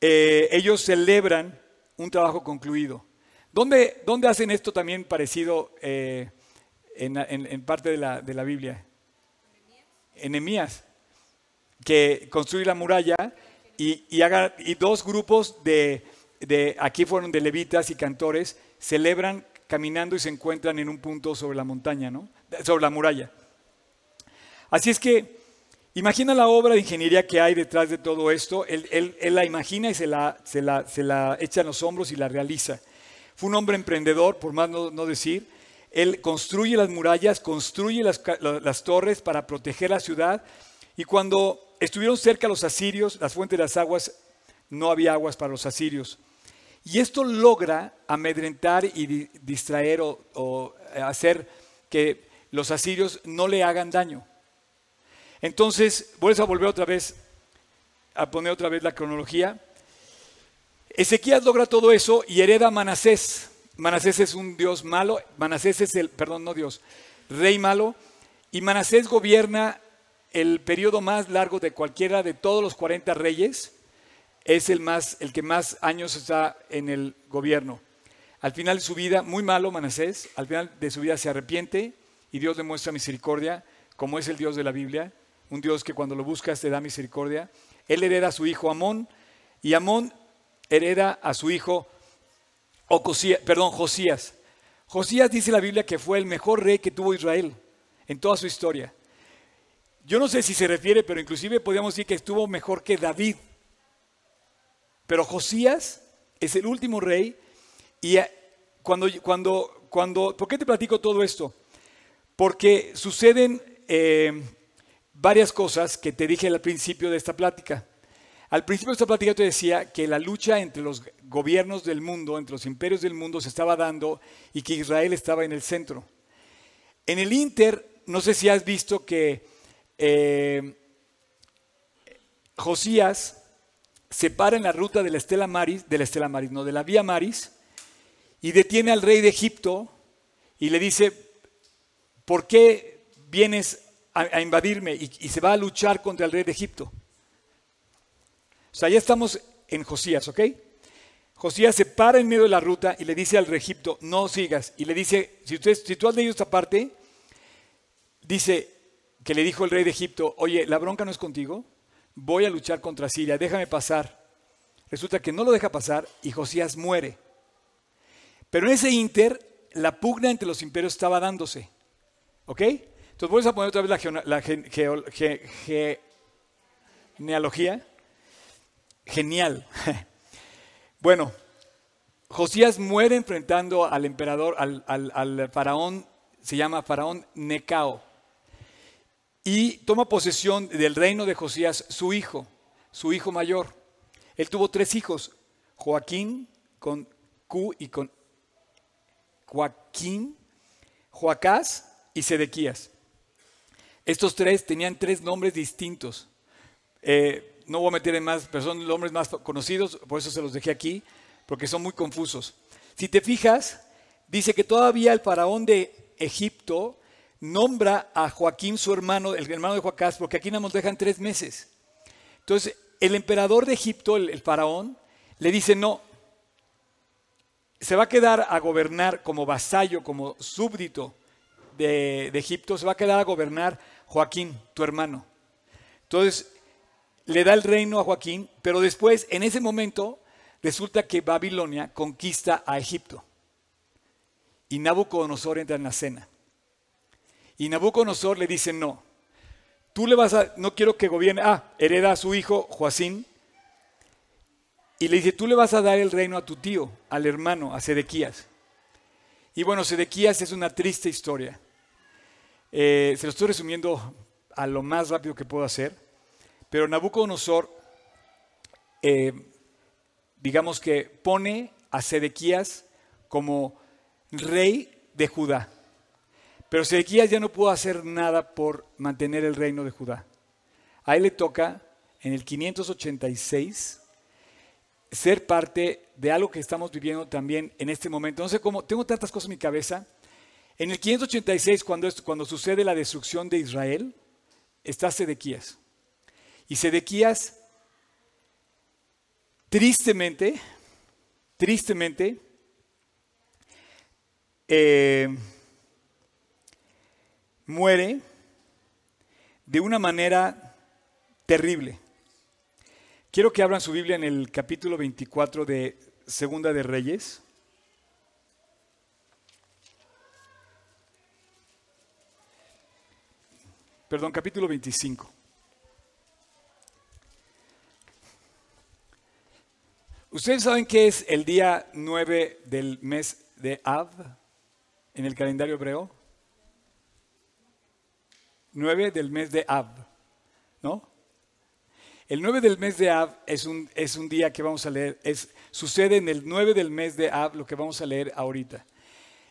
[0.00, 1.60] eh, ellos celebran
[1.98, 3.04] un trabajo concluido.
[3.52, 6.30] ¿Dónde, dónde hacen esto también parecido eh,
[6.96, 8.86] en, parte de la, de la Biblia?
[10.14, 10.86] En Emías,
[11.84, 13.34] que construye la muralla
[13.82, 16.04] y, dos grupos de,
[16.78, 21.56] aquí fueron de levitas y cantores, celebran caminando y se encuentran en un punto sobre
[21.56, 22.28] la montaña, ¿no?
[22.62, 23.30] Sobre la muralla.
[24.68, 25.38] Así es que
[25.94, 28.66] imagina la obra de ingeniería que hay detrás de todo esto.
[28.66, 30.36] Él, la imagina y se la,
[31.40, 32.80] echa en los hombros y la realiza.
[33.34, 35.48] Fue un hombre emprendedor, por más no, decir.
[35.90, 40.44] Él construye las murallas, construye las torres para proteger la ciudad.
[40.96, 44.12] Y cuando estuvieron cerca los asirios, las fuentes de las aguas,
[44.68, 46.18] no había aguas para los asirios.
[46.84, 51.48] Y esto logra amedrentar y distraer o, hacer
[51.88, 54.26] que los asirios no le hagan daño.
[55.40, 57.14] Entonces, vuelves a volver otra vez,
[58.14, 59.60] a poner otra vez la cronología.
[60.90, 63.50] Ezequías logra todo eso y hereda a Manasés.
[63.76, 66.80] Manasés es un dios malo, Manasés es el, perdón, no dios,
[67.28, 67.94] rey malo.
[68.50, 69.80] Y Manasés gobierna
[70.32, 73.72] el periodo más largo de cualquiera de todos los 40 reyes
[74.44, 77.80] es el, más, el que más años está en el gobierno.
[78.40, 81.94] Al final de su vida, muy malo Manasés, al final de su vida se arrepiente
[82.32, 83.64] y Dios le muestra misericordia,
[83.96, 85.12] como es el Dios de la Biblia,
[85.50, 87.50] un Dios que cuando lo buscas te da misericordia.
[87.86, 89.08] Él hereda a su hijo Amón
[89.62, 90.14] y Amón
[90.68, 91.88] hereda a su hijo
[93.44, 94.34] perdón, Josías.
[94.86, 97.54] Josías dice la Biblia que fue el mejor rey que tuvo Israel
[98.08, 98.92] en toda su historia.
[100.04, 103.36] Yo no sé si se refiere, pero inclusive podríamos decir que estuvo mejor que David
[105.10, 106.02] pero Josías
[106.38, 107.36] es el último rey
[108.00, 108.30] y eh,
[108.80, 111.52] cuando, cuando, cuando, ¿por qué te platico todo esto?
[112.36, 114.40] Porque suceden eh,
[115.12, 117.84] varias cosas que te dije al principio de esta plática.
[118.50, 122.38] Al principio de esta plática te decía que la lucha entre los gobiernos del mundo,
[122.38, 124.20] entre los imperios del mundo se estaba dando
[124.52, 126.04] y que Israel estaba en el centro.
[127.04, 129.44] En el Inter, no sé si has visto que
[130.02, 130.76] eh,
[132.56, 133.42] Josías
[134.08, 136.72] se para en la ruta de la Estela Maris, de la Estela Maris, no, de
[136.72, 137.52] la Vía Maris,
[138.40, 139.88] y detiene al rey de Egipto
[140.58, 141.12] y le dice,
[142.24, 143.82] ¿por qué vienes
[144.14, 144.94] a, invadirme?
[144.94, 146.90] Y, se va a luchar contra el rey de Egipto.
[148.72, 150.40] O sea, ya estamos en Josías, ¿ok?
[151.34, 153.98] Josías se para en medio de la ruta y le dice al rey de Egipto,
[154.00, 154.72] no sigas.
[154.78, 156.90] Y le dice, si, si tú has leído esta parte,
[158.22, 158.79] dice
[159.24, 161.64] que le dijo el rey de Egipto, oye, la bronca no es contigo,
[162.14, 164.20] voy a luchar contra Siria, déjame pasar.
[164.90, 167.18] Resulta que no lo deja pasar y Josías muere.
[168.50, 171.68] Pero en ese inter, la pugna entre los imperios estaba dándose.
[172.46, 172.62] ¿Ok?
[172.62, 173.90] Entonces voy a poner otra vez
[174.24, 174.42] la,
[177.16, 177.86] genealogía.
[179.06, 179.66] Genial.
[181.00, 181.32] bueno,
[182.28, 186.06] Josías muere enfrentando al emperador, al, al faraón,
[186.40, 188.09] se llama faraón Necao.
[189.52, 192.46] Y toma posesión del reino de Josías su hijo,
[192.92, 193.74] su hijo mayor.
[194.36, 195.32] Él tuvo tres hijos,
[195.74, 196.46] Joaquín
[196.78, 197.08] con
[197.48, 198.08] Q y con
[199.46, 200.36] Joaquín,
[201.10, 202.90] Joacás y Sedequías.
[204.06, 206.28] Estos tres tenían tres nombres distintos.
[207.02, 210.42] Eh, no voy a meter en más, pero son nombres más conocidos, por eso se
[210.42, 211.02] los dejé aquí,
[211.46, 212.54] porque son muy confusos.
[212.94, 213.80] Si te fijas,
[214.28, 216.99] dice que todavía el faraón de Egipto
[217.40, 221.68] nombra a Joaquín su hermano, el hermano de Joacás, porque aquí nos dejan tres meses.
[222.40, 224.96] Entonces, el emperador de Egipto, el faraón,
[225.38, 226.02] le dice, no,
[227.80, 231.14] se va a quedar a gobernar como vasallo, como súbdito
[231.78, 235.24] de, Egipto, se va a quedar a gobernar Joaquín, tu hermano.
[236.02, 236.52] Entonces,
[237.24, 240.18] le da el reino a Joaquín, pero después, en ese momento,
[240.62, 243.24] resulta que Babilonia conquista a Egipto.
[244.68, 246.28] Y Nabucodonosor entra en la cena.
[247.60, 249.02] Y Nabucodonosor le dice, no,
[249.92, 253.26] tú le vas a, no quiero que gobierne, ah, hereda a su hijo Joacín,
[254.98, 257.74] y le dice, tú le vas a dar el reino a tu tío, al hermano,
[257.74, 258.46] a Sedequías.
[259.54, 261.60] Y bueno, Sedequías es una triste historia.
[262.72, 264.14] Eh, se lo estoy resumiendo
[264.56, 265.94] a lo más rápido que puedo hacer.
[266.70, 267.68] Pero Nabucodonosor,
[269.02, 269.34] eh,
[270.40, 272.86] digamos que pone a Sedequías
[273.28, 273.78] como
[274.30, 275.68] rey de Judá.
[276.70, 280.24] Pero Sedequías ya no pudo hacer nada por mantener el reino de Judá.
[281.02, 281.82] A él le toca
[282.20, 284.00] en el 586
[285.10, 288.44] ser parte de algo que estamos viviendo también en este momento.
[288.44, 290.06] No sé cómo, tengo tantas cosas en mi cabeza.
[290.78, 294.14] En el 586, cuando, cuando sucede la destrucción de Israel,
[294.84, 295.76] está Sedequías.
[296.68, 297.58] Y Sedequías,
[299.68, 300.60] tristemente,
[301.56, 302.38] tristemente,
[304.68, 305.36] eh,
[307.70, 308.20] muere
[309.64, 310.76] de una manera
[311.46, 311.98] terrible.
[313.30, 317.40] Quiero que abran su Biblia en el capítulo 24 de Segunda de Reyes.
[324.08, 325.32] Perdón, capítulo 25.
[330.32, 334.10] ¿Ustedes saben qué es el día 9 del mes de Av
[335.14, 336.19] en el calendario hebreo?
[338.72, 339.88] 9 del mes de Av,
[340.82, 341.08] ¿no?
[342.30, 345.18] El 9 del mes de Ab es un, es un día que vamos a leer,
[345.24, 348.86] es, sucede en el 9 del mes de Ab lo que vamos a leer ahorita.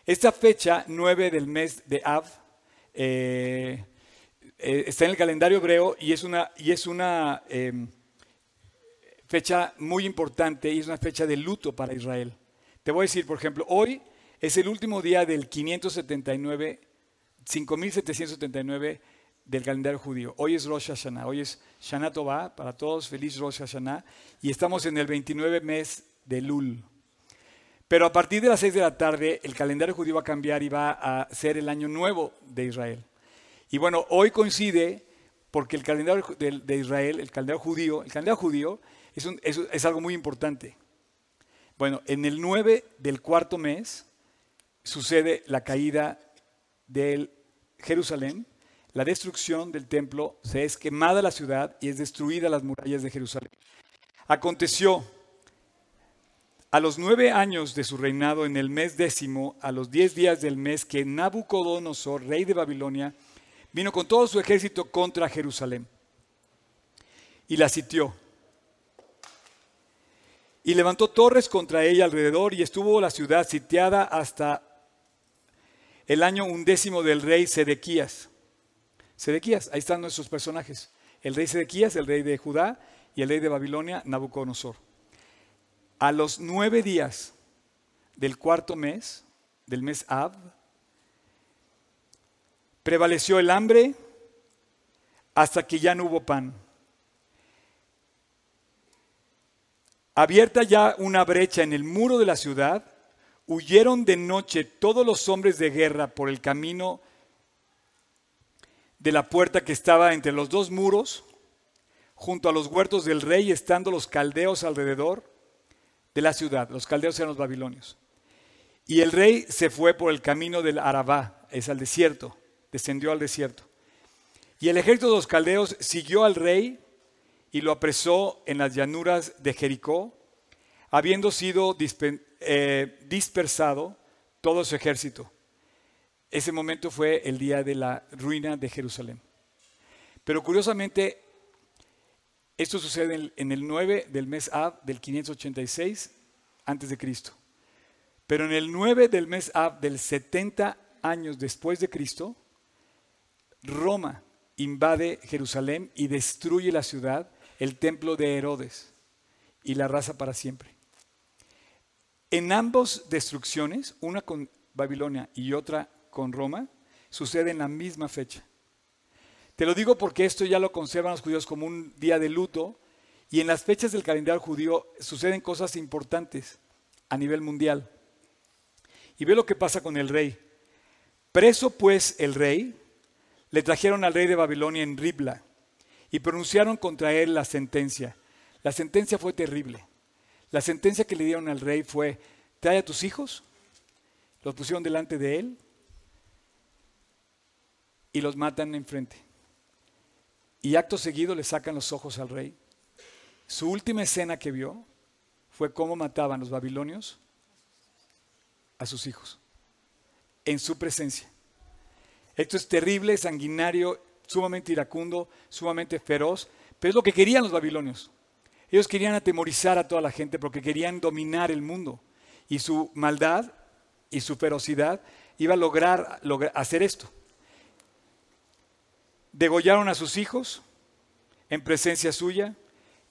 [0.05, 2.23] Esta fecha, 9 del mes de Ab,
[2.93, 3.83] eh,
[4.57, 7.89] eh, está en el calendario hebreo y es una, y es una em,
[9.27, 12.33] fecha muy importante y es una fecha de luto para Israel.
[12.81, 14.01] Te voy a decir, por ejemplo, hoy
[14.39, 16.79] es el último día del 579,
[17.45, 19.01] 5779
[19.49, 20.35] del calendario judío.
[20.37, 24.05] Hoy es Rosh Hashanah, hoy es Shana Tová, para todos, feliz Rosh Hashanah,
[24.43, 26.83] y estamos en el 29 mes de Lul.
[27.87, 30.61] Pero a partir de las 6 de la tarde, el calendario judío va a cambiar
[30.61, 33.03] y va a ser el año nuevo de Israel.
[33.71, 35.03] Y bueno, hoy coincide
[35.49, 38.79] porque el calendario de, Israel, el calendario judío, el calendario judío
[39.15, 40.77] es, algo muy importante.
[41.75, 44.05] Bueno, en el 9 del cuarto mes
[44.83, 46.19] sucede la caída
[46.85, 47.31] del
[47.79, 48.45] Jerusalén
[48.93, 53.11] la destrucción del templo, se es quemada la ciudad y es destruida las murallas de
[53.11, 53.51] Jerusalén.
[54.27, 55.03] Aconteció
[56.71, 60.41] a los nueve años de su reinado, en el mes décimo, a los diez días
[60.41, 63.15] del mes, que Nabucodonosor, rey de Babilonia,
[63.71, 65.87] vino con todo su ejército contra Jerusalén
[67.47, 68.13] y la sitió.
[70.63, 74.63] Y levantó torres contra ella alrededor y estuvo la ciudad sitiada hasta
[76.05, 78.28] el año undécimo del rey Sedequías.
[79.19, 80.91] Sedequías, ahí están nuestros personajes.
[81.21, 82.79] El rey Sedequías, el rey de Judá
[83.13, 84.77] y el rey de Babilonia, Nabucodonosor.
[85.99, 87.33] A los nueve días
[88.15, 89.25] del cuarto mes,
[89.65, 90.37] del mes Ab,
[92.81, 93.93] prevaleció el hambre
[95.35, 96.53] hasta que ya no hubo pan.
[100.15, 102.85] Abierta ya una brecha en el muro de la ciudad,
[103.47, 107.01] huyeron de noche todos los hombres de guerra por el camino
[108.99, 111.23] de la puerta que estaba entre los dos muros,
[112.13, 115.23] junto a los huertos del rey, estando los caldeos alrededor
[116.13, 116.69] de la ciudad.
[116.69, 117.97] Los caldeos eran los babilonios.
[118.85, 122.35] Y el rey se fue por el camino del Arabá, es al desierto,
[122.71, 123.63] descendió al desierto.
[124.59, 126.79] Y el ejército de los caldeos siguió al rey
[127.51, 130.13] y lo apresó en las llanuras de Jericó,
[130.91, 131.77] habiendo sido
[132.41, 133.97] eh, dispersado
[134.41, 135.31] todo su ejército.
[136.31, 139.19] Ese momento fue el día de la ruina de Jerusalén.
[140.23, 141.23] Pero curiosamente,
[142.57, 146.11] esto sucede en el 9 del mes Ab del 586
[146.65, 147.31] antes de Cristo.
[148.27, 152.35] Pero en el 9 del mes Ab del 70 años después de Cristo,
[153.63, 154.23] Roma
[154.57, 158.93] invade Jerusalén y destruye la ciudad, el templo de Herodes
[159.63, 160.75] y la raza para siempre.
[162.29, 166.67] En ambas destrucciones, una con Babilonia y otra con Roma,
[167.09, 168.43] sucede en la misma fecha.
[169.55, 172.79] Te lo digo porque esto ya lo conservan los judíos como un día de luto
[173.29, 176.59] y en las fechas del calendario judío suceden cosas importantes
[177.09, 177.89] a nivel mundial.
[179.17, 180.39] Y ve lo que pasa con el rey.
[181.31, 182.73] Preso pues el rey,
[183.51, 185.43] le trajeron al rey de Babilonia en Ribla
[186.09, 188.15] y pronunciaron contra él la sentencia.
[188.63, 189.85] La sentencia fue terrible.
[190.51, 192.19] La sentencia que le dieron al rey fue,
[192.59, 193.43] trae a tus hijos,
[194.41, 195.57] los pusieron delante de él
[198.11, 199.17] y los matan enfrente.
[200.61, 202.55] Y acto seguido le sacan los ojos al rey.
[203.47, 204.85] Su última escena que vio
[205.49, 207.19] fue cómo mataban los babilonios
[208.77, 209.39] a sus hijos,
[210.45, 211.29] en su presencia.
[212.35, 216.47] Esto es terrible, sanguinario, sumamente iracundo, sumamente feroz,
[216.79, 218.11] pero es lo que querían los babilonios.
[218.71, 221.99] Ellos querían atemorizar a toda la gente porque querían dominar el mundo.
[222.47, 223.51] Y su maldad
[224.11, 225.01] y su ferocidad
[225.37, 226.21] iba a lograr,
[226.53, 227.11] hacer esto.
[229.31, 230.61] Degollaron a sus hijos
[231.49, 232.55] en presencia suya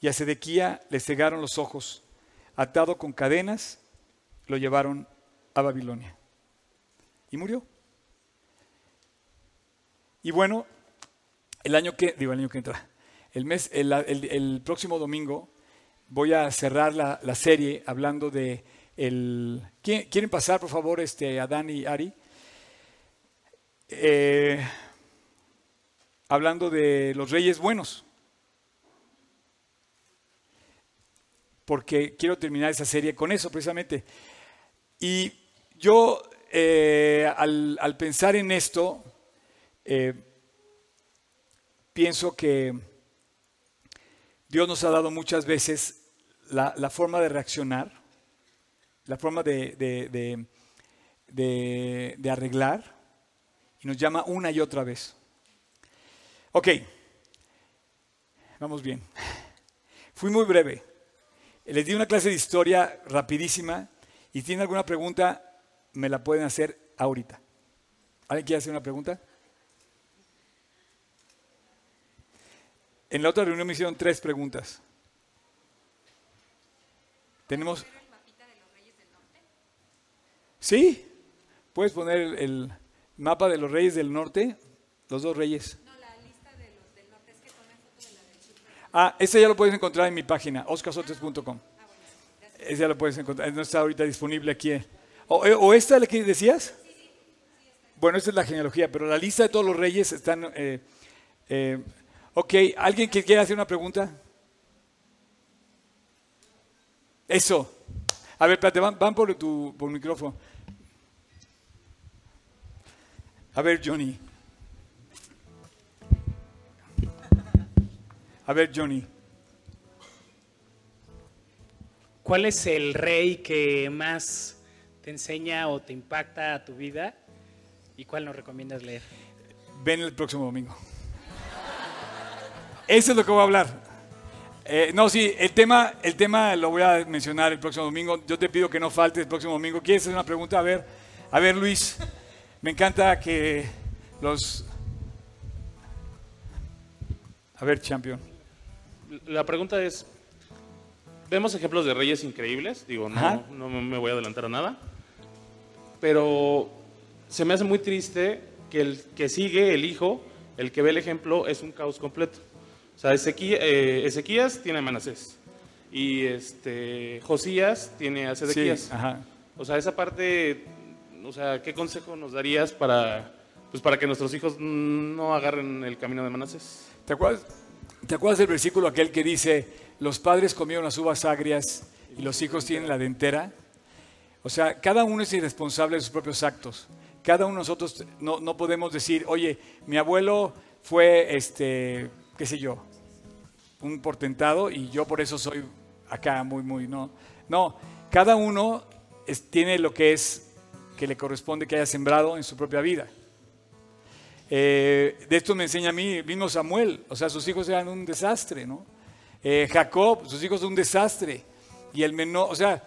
[0.00, 2.02] y a Sedequía le cegaron los ojos.
[2.56, 3.80] Atado con cadenas,
[4.46, 5.06] lo llevaron
[5.54, 6.16] a Babilonia.
[7.30, 7.64] Y murió.
[10.22, 10.66] Y bueno,
[11.62, 12.88] el año que, digo, el año que entra,
[13.32, 15.48] el, mes, el, próximo domingo
[16.08, 18.64] voy a cerrar la, serie hablando de
[18.96, 19.62] el...
[19.82, 22.12] ¿Quieren pasar, por favor, este, Adán y Ari?
[23.88, 24.66] Eh,
[26.28, 28.04] hablando de los reyes buenos.
[31.64, 34.04] Porque quiero terminar esa serie con eso, precisamente.
[34.98, 35.32] Y
[35.74, 39.04] yo, eh, al, al pensar en esto,
[39.84, 40.14] eh,
[41.92, 42.72] pienso que
[44.48, 46.04] Dios nos ha dado muchas veces
[46.50, 47.92] la, forma de reaccionar,
[49.04, 49.76] la forma de,
[51.28, 52.96] de, arreglar,
[53.80, 55.17] y nos llama una y otra vez.
[56.52, 56.68] Ok,
[58.58, 59.02] vamos bien.
[60.14, 60.84] Fui muy breve.
[61.64, 63.88] Les di una clase de historia rapidísima
[64.32, 65.60] y tienen alguna pregunta,
[65.92, 67.40] me la pueden hacer ahorita.
[68.28, 69.20] ¿Alguien quiere hacer una pregunta?
[73.10, 74.82] En la otra reunión me hicieron tres preguntas.
[77.46, 77.86] Tenemos...
[80.60, 81.04] ¿Sí?
[81.72, 82.72] ¿Puedes poner el,
[83.16, 84.56] mapa de los reyes del norte?
[85.08, 85.78] Los dos reyes.
[85.84, 88.54] No, la lista de los del norte es que foto de la del sur.
[88.92, 91.58] Ah, ese ya lo puedes encontrar en mi página, oscarsotes.com.
[92.58, 94.72] Ese ya lo puedes encontrar, no está ahorita disponible aquí.
[95.26, 96.74] ¿O, eh, esta la que decías?
[97.96, 100.50] Bueno, esta es la genealogía, pero la lista de todos los reyes están...
[100.54, 100.80] Eh,
[101.48, 101.78] eh,
[102.40, 104.08] Ok, ¿alguien que quiera hacer una pregunta?
[107.26, 107.68] Eso.
[108.38, 110.36] A ver, espérate, van, por tu por micrófono.
[113.56, 114.16] A ver, Johnny.
[118.48, 119.04] A ver, Johnny.
[122.22, 124.56] ¿Cuál es el rey que más
[125.02, 127.14] te enseña o te impacta a tu vida?
[127.98, 129.02] ¿Y cuál nos recomiendas leer?
[129.84, 130.74] Ven el próximo domingo.
[132.86, 133.66] Eso es lo que voy a hablar.
[134.64, 138.24] Eh, no, sí, el tema, el tema lo voy a mencionar el próximo domingo.
[138.26, 139.82] Yo te pido que no falte el próximo domingo.
[139.82, 140.58] ¿Quieres hacer una pregunta?
[140.58, 140.86] A ver,
[141.30, 141.98] a ver, Luis.
[142.62, 143.66] Me encanta que
[144.22, 144.64] los.
[147.56, 148.37] A ver, champion.
[149.26, 150.06] La pregunta es:
[151.30, 152.86] vemos ejemplos de reyes increíbles.
[152.86, 154.78] Digo, no, no me voy a adelantar a nada.
[156.00, 156.68] pero
[157.28, 158.40] se me hace muy triste
[158.70, 160.22] que el que sigue, el hijo,
[160.56, 162.38] el que ve el ejemplo, es un caos completo.
[162.96, 165.36] O sea, Ezequiel- eh, Ezequías tiene a Manasés
[165.92, 168.90] y este, Josías tiene a Sí, Sedequías.
[168.92, 169.20] ajá.
[169.56, 170.64] O sea, esa parte,
[171.24, 173.32] o sea, ¿qué consejo nos darías para,
[173.70, 176.86] pues para que nuestros hijos no agarren el camino de Manasés?
[177.06, 177.44] ¿Te acuerdas,
[178.08, 179.68] ¿Te acuerdas del versículo aquel que dice,
[180.00, 181.82] los padres comieron las uvas agrias
[182.16, 183.52] y los hijos tienen la dentera?
[184.42, 186.88] O sea, cada uno es irresponsable de sus propios actos.
[187.22, 192.56] Cada uno de nosotros no, no podemos decir, oye, mi abuelo fue, este, qué sé
[192.56, 192.82] yo,
[193.82, 195.62] un portentado y yo por eso soy
[196.08, 197.10] acá muy, muy, no.
[197.46, 197.76] No,
[198.10, 198.84] cada uno
[199.50, 200.54] tiene lo que es,
[200.96, 203.06] que le corresponde que haya sembrado en su propia vida.
[204.50, 208.06] Eh, de esto me enseña a mí mismo Samuel, o sea, sus hijos eran un
[208.06, 208.86] desastre, ¿no?
[209.42, 211.44] Eh, Jacob, sus hijos un desastre.
[211.92, 212.82] Y el menor, o sea,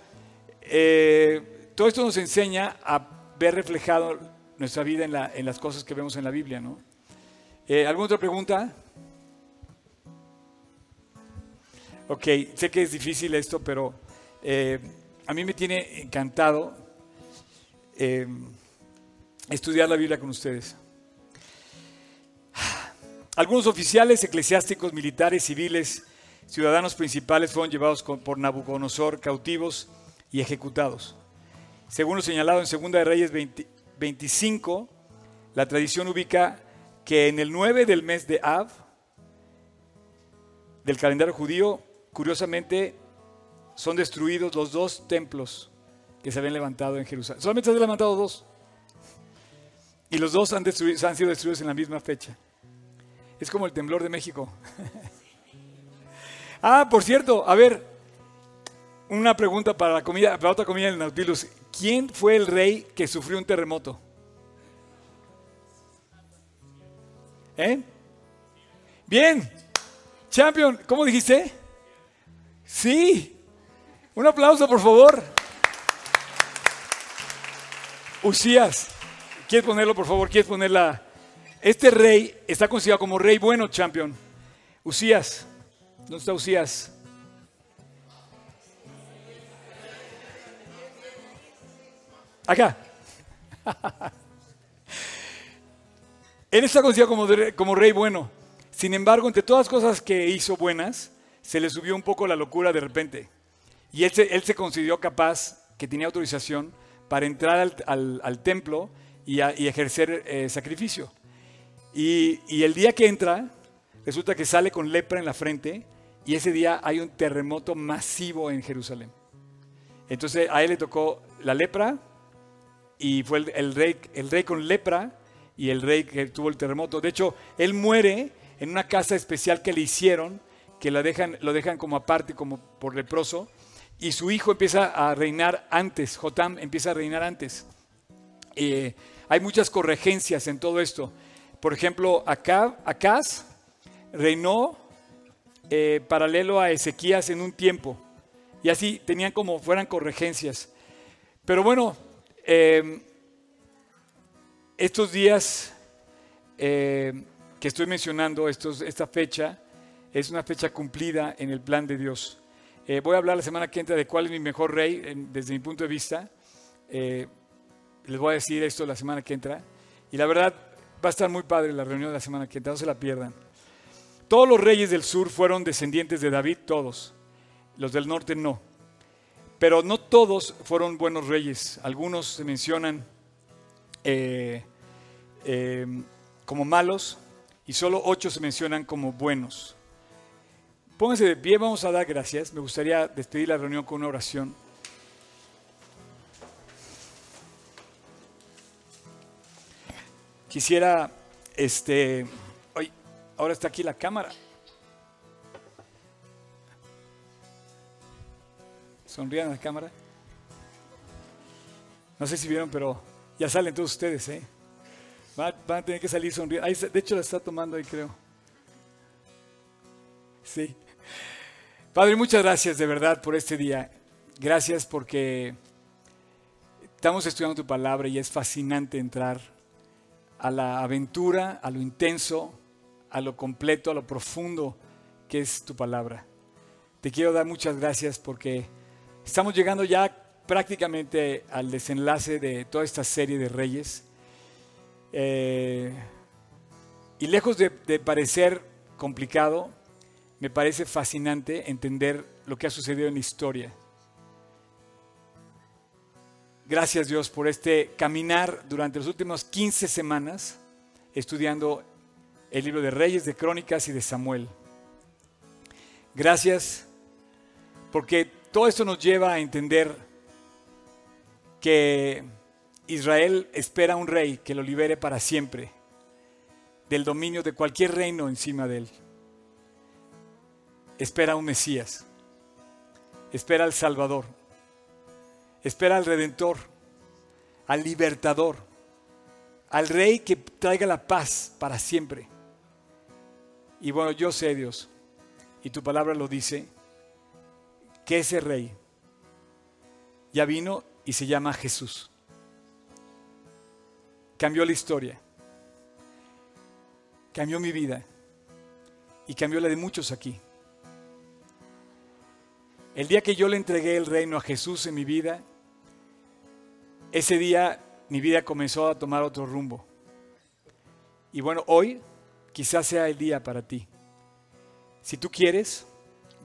[0.61, 3.07] eh, todo esto nos enseña a
[3.37, 4.19] ver reflejado
[4.57, 6.79] nuestra vida en, en las cosas que vemos en la Biblia, ¿no?
[7.87, 8.75] ¿Alguna otra pregunta?
[12.09, 13.93] Ok, sé que es difícil esto, pero
[15.25, 16.75] a mí me tiene encantado
[19.49, 20.75] estudiar la Biblia con ustedes.
[23.37, 26.05] Algunos oficiales eclesiásticos, militares, civiles,
[26.47, 29.87] ciudadanos principales fueron llevados por Nabucodonosor cautivos
[30.31, 31.15] y ejecutados.
[31.87, 33.67] Según lo señalado en 2 de Reyes 20
[34.01, 34.89] 25,
[35.53, 36.59] la tradición ubica
[37.05, 38.67] que en el 9 del mes de Av,
[40.83, 42.95] del calendario judío, curiosamente,
[43.75, 45.69] son destruidos los dos templos
[46.23, 47.41] que se habían levantado en Jerusalén.
[47.41, 48.43] Solamente se han levantado dos.
[50.09, 52.35] Y los dos han sido destruidos en la misma fecha.
[53.41, 54.47] Es como el temblor de México.
[56.61, 57.83] ah, por cierto, a ver,
[59.09, 61.47] una pregunta para la comida, para otra comida del Nautilus.
[61.75, 63.99] ¿Quién fue el rey que sufrió un terremoto?
[67.57, 67.81] ¿Eh?
[69.07, 69.51] Bien.
[70.29, 71.51] Champion, ¿cómo dijiste?
[72.63, 73.41] Sí.
[74.13, 75.23] Un aplauso, por favor.
[78.21, 78.89] Usías.
[79.49, 80.29] ¿Quieres ponerlo, por favor?
[80.29, 81.10] ¿Quieres ponerla?
[81.61, 84.15] Este rey está considerado como rey bueno, champion.
[84.83, 85.45] Usías.
[85.99, 86.91] ¿Dónde está Usías?
[92.47, 92.75] Acá.
[96.49, 98.31] Él está considerado como, rey bueno.
[98.71, 101.11] Sin embargo, entre todas las cosas que hizo buenas,
[101.43, 103.29] se le subió un poco la locura de repente.
[103.93, 106.73] Y él se, él consideró capaz, que tenía autorización,
[107.07, 108.89] para entrar al, templo
[109.25, 111.11] y ejercer eh, sacrificio.
[111.93, 113.49] Y, el día que entra,
[114.05, 115.85] resulta que sale con lepra en la frente
[116.25, 119.11] y ese día hay un terremoto masivo en Jerusalén.
[120.07, 121.97] Entonces a él le tocó la lepra
[122.97, 125.17] y fue el, rey, el rey con lepra
[125.57, 127.01] y el rey que tuvo el terremoto.
[127.01, 130.41] De hecho, él muere en una casa especial que le hicieron,
[130.79, 133.49] que lo dejan, lo dejan como aparte, como por leproso,
[133.99, 137.65] y su hijo empieza a reinar antes, Jotam empieza a reinar antes.
[138.55, 138.95] Eh,
[139.29, 141.11] hay muchas corregencias en todo esto.
[141.61, 143.45] Por ejemplo, acá, Acaz
[144.11, 144.77] reinó
[145.69, 147.97] eh, paralelo a Ezequías en un tiempo.
[148.63, 150.69] Y así tenían como fueran corregencias.
[151.45, 151.95] Pero bueno,
[152.45, 153.01] eh,
[154.77, 155.73] estos días
[156.57, 157.13] eh,
[157.59, 159.59] que estoy mencionando, estos, esta fecha,
[160.11, 162.39] es una fecha cumplida en el plan de Dios.
[162.87, 165.53] Eh, voy a hablar la semana que entra de cuál es mi mejor rey desde
[165.53, 166.29] mi punto de vista.
[166.89, 167.27] Eh,
[168.05, 169.63] les voy a decir esto la semana que entra.
[170.11, 170.55] Y la verdad,
[171.03, 173.33] va a estar muy padre la reunión de la semana que no se la pierdan.
[174.27, 177.13] Todos los reyes del sur fueron descendientes de David, todos.
[177.77, 178.61] Los del norte no.
[179.59, 181.79] Pero no todos fueron buenos reyes.
[181.83, 183.05] Algunos se mencionan
[184.03, 184.63] eh,
[185.43, 185.85] eh,
[186.45, 187.17] como malos
[187.65, 189.75] y solo ocho se mencionan como buenos.
[190.97, 192.53] Pónganse de pie, vamos a dar gracias.
[192.53, 194.55] Me gustaría despedir la reunión con una oración.
[200.51, 201.09] Quisiera,
[201.55, 202.25] este,
[202.75, 202.91] ay,
[203.37, 204.31] ahora está aquí la cámara.
[209.05, 209.89] Sonrían la cámara.
[212.19, 213.01] No sé si vieron, pero
[213.39, 214.41] ya salen todos ustedes, ¿eh?
[215.37, 216.67] Van, van a tener que salir sonriendo.
[216.67, 218.13] Ahí de hecho, la está tomando ahí, creo.
[220.43, 220.75] Sí.
[221.93, 223.89] Padre, muchas gracias de verdad por este día.
[224.37, 225.55] Gracias porque
[226.93, 229.60] estamos estudiando tu palabra y es fascinante entrar
[230.41, 232.51] a la aventura, a lo intenso,
[233.11, 234.75] a lo completo, a lo profundo
[235.29, 236.25] que es tu palabra.
[236.99, 238.65] Te quiero dar muchas gracias porque
[239.23, 240.17] estamos llegando ya
[240.47, 244.03] prácticamente al desenlace de toda esta serie de reyes.
[245.13, 245.93] Eh,
[247.19, 248.63] y lejos de, de parecer
[248.97, 249.69] complicado,
[250.39, 253.71] me parece fascinante entender lo que ha sucedido en la historia.
[256.71, 260.57] Gracias Dios por este caminar durante las últimas 15 semanas
[261.13, 261.83] estudiando
[262.49, 264.47] el libro de Reyes, de Crónicas y de Samuel.
[266.15, 266.87] Gracias
[267.91, 269.93] porque todo esto nos lleva a entender
[271.59, 272.23] que
[272.87, 275.73] Israel espera un rey que lo libere para siempre
[276.87, 278.89] del dominio de cualquier reino encima de él.
[280.97, 282.05] Espera un Mesías,
[283.33, 284.23] espera al Salvador,
[285.63, 286.57] espera al Redentor,
[287.67, 288.57] al Libertador,
[289.69, 292.27] al Rey que traiga la paz para siempre.
[293.79, 294.89] Y bueno, yo sé Dios,
[295.63, 296.67] y tu palabra lo dice,
[298.05, 298.75] que ese Rey
[300.33, 302.11] ya vino y se llama Jesús.
[304.37, 305.19] Cambió la historia,
[307.33, 308.03] cambió mi vida
[309.27, 310.39] y cambió la de muchos aquí.
[312.95, 315.41] El día que yo le entregué el reino a Jesús en mi vida,
[317.11, 319.85] ese día mi vida comenzó a tomar otro rumbo.
[321.33, 322.01] Y bueno, hoy
[322.51, 323.87] quizás sea el día para ti.
[325.01, 325.87] Si tú quieres,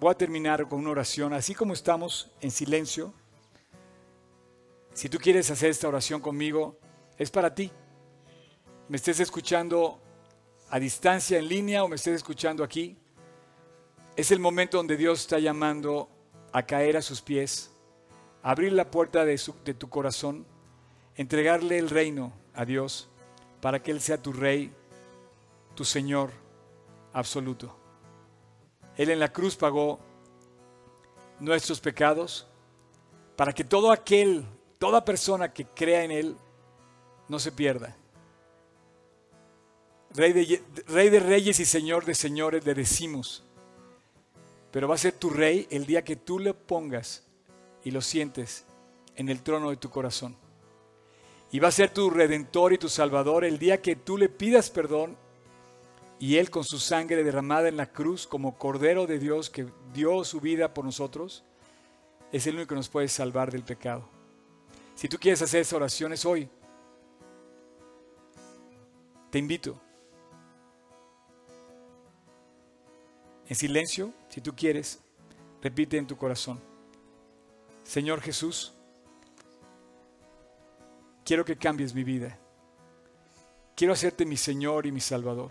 [0.01, 3.13] voy a terminar con una oración, así como estamos en silencio.
[4.93, 6.79] Si tú quieres hacer esta oración conmigo,
[7.19, 7.71] es para ti.
[8.89, 10.01] Me estés escuchando
[10.71, 12.97] a distancia, en línea, o me estés escuchando aquí.
[14.17, 16.09] Es el momento donde Dios está llamando
[16.53, 17.71] a caer a sus pies,
[18.43, 20.47] abrir la puerta de, de tu corazón
[21.17, 23.09] entregarle el reino a Dios
[23.61, 24.73] para que Él sea tu rey,
[25.75, 26.31] tu Señor
[27.13, 27.75] absoluto.
[28.97, 29.99] Él en la cruz pagó
[31.41, 32.47] nuestros pecados
[33.37, 34.45] para que todo aquel,
[34.79, 36.37] toda persona que crea en Él
[37.29, 37.97] no se pierda.
[40.15, 43.45] Rey de, rey de reyes y Señor de señores le decimos,
[44.71, 47.25] pero va a ser tu rey el día que tú le pongas
[47.85, 48.65] y lo sientes
[49.15, 50.37] en el trono de tu corazón.
[51.57, 54.69] Y va a ser tu redentor y tu salvador el día que tú le pidas
[54.69, 55.17] perdón
[56.19, 60.23] y Él con su sangre derramada en la cruz como Cordero de Dios que dio
[60.25, 61.45] su vida por nosotros,
[62.31, 64.07] es el único que nos puede salvar del pecado.
[64.97, 66.47] Si tú quieres hacer esa oración es hoy.
[69.31, 69.81] Te invito.
[73.49, 75.01] En silencio, si tú quieres,
[75.63, 76.61] repite en tu corazón.
[77.83, 78.76] Señor Jesús,
[81.27, 82.39] quiero que cambies mi vida.
[83.75, 85.51] Quiero hacerte mi Señor y mi Salvador.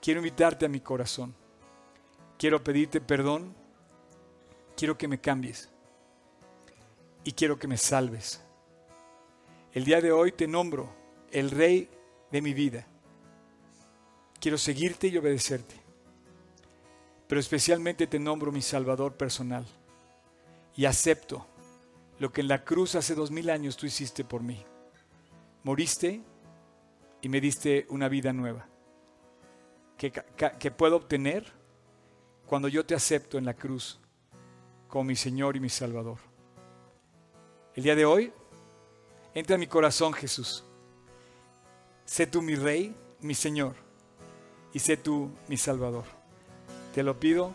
[0.00, 1.34] Quiero invitarte a mi corazón.
[2.38, 3.54] Quiero pedirte perdón.
[4.76, 5.70] Quiero que me cambies.
[7.24, 8.42] Y quiero que me salves.
[9.72, 10.94] El día de hoy te nombro
[11.32, 11.88] el Rey
[12.30, 12.86] de mi vida.
[14.38, 15.74] Quiero seguirte y obedecerte.
[17.26, 19.66] Pero especialmente te nombro mi Salvador personal.
[20.76, 21.46] Y acepto
[22.24, 24.64] lo que en la cruz hace dos mil años tú hiciste por mí.
[25.62, 26.22] Moriste
[27.20, 28.66] y me diste una vida nueva
[29.98, 31.52] que, puedo obtener
[32.46, 34.00] cuando yo te acepto en la cruz
[34.88, 36.16] como mi Señor y mi Salvador.
[37.74, 38.32] El día de hoy,
[39.34, 40.64] entra en mi corazón Jesús.
[42.06, 43.74] Sé tú mi Rey, mi Señor,
[44.72, 46.04] y sé tú mi Salvador.
[46.94, 47.52] Te lo pido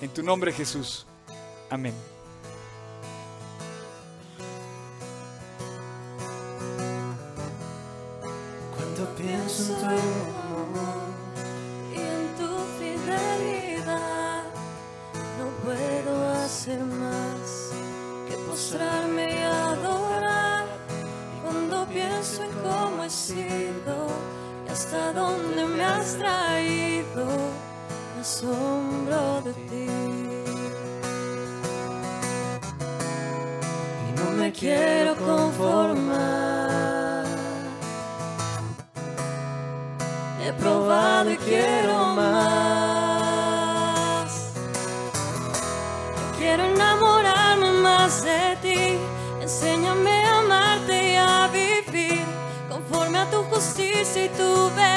[0.00, 1.08] en tu nombre Jesús.
[1.70, 2.13] Amén.
[34.64, 37.26] Quiero conformar.
[40.42, 42.70] He probado y quiero más.
[46.38, 48.98] Quiero enamorarme más de ti.
[49.42, 52.24] Enséñame a amarte y a vivir
[52.70, 54.93] conforme a tu justicia y tu verdad.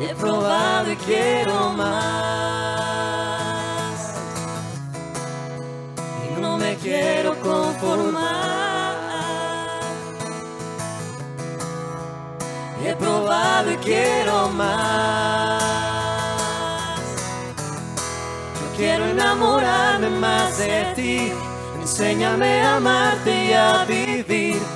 [0.00, 1.94] He probado y quiero más.
[6.24, 8.96] Y no me quiero conformar.
[12.84, 15.62] He probado y quiero más.
[18.60, 21.32] Yo quiero enamorarme más de ti.
[21.80, 24.75] Enséñame a amarte y a vivir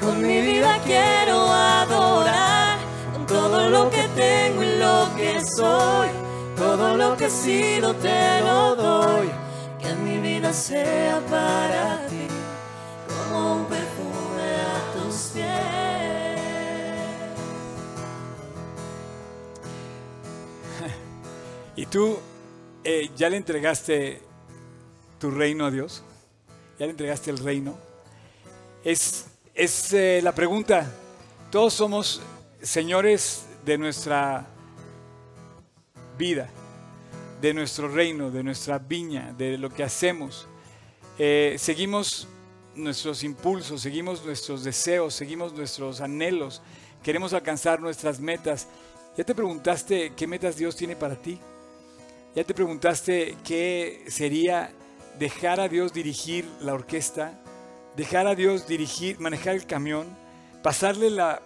[0.00, 2.78] Con mi vida quiero adorar,
[3.12, 6.08] con todo lo que tengo y lo que soy.
[6.56, 9.30] Todo lo que he sido te lo doy.
[9.80, 12.26] Que mi vida sea para ti,
[13.06, 16.40] como un perfume a tus pies.
[21.76, 22.18] ¿Y tú
[22.82, 24.20] eh, ya le entregaste
[25.20, 26.02] tu reino a Dios?
[26.78, 27.76] ¿Ya le entregaste el reino?
[28.82, 29.26] Es,
[29.58, 30.88] es eh, la pregunta.
[31.50, 32.22] Todos somos
[32.62, 34.46] señores de nuestra
[36.16, 36.48] vida,
[37.40, 40.46] de nuestro reino, de nuestra viña, de lo que hacemos.
[41.18, 42.28] Eh, seguimos
[42.76, 46.62] nuestros impulsos, seguimos nuestros deseos, seguimos nuestros anhelos,
[47.02, 48.68] queremos alcanzar nuestras metas.
[49.16, 51.40] ¿Ya te preguntaste qué metas Dios tiene para ti?
[52.36, 54.70] ¿Ya te preguntaste qué sería
[55.18, 57.42] dejar a Dios dirigir la orquesta?
[57.98, 60.06] Dejar a Dios dirigir, manejar el camión,
[60.62, 61.42] pasarle la,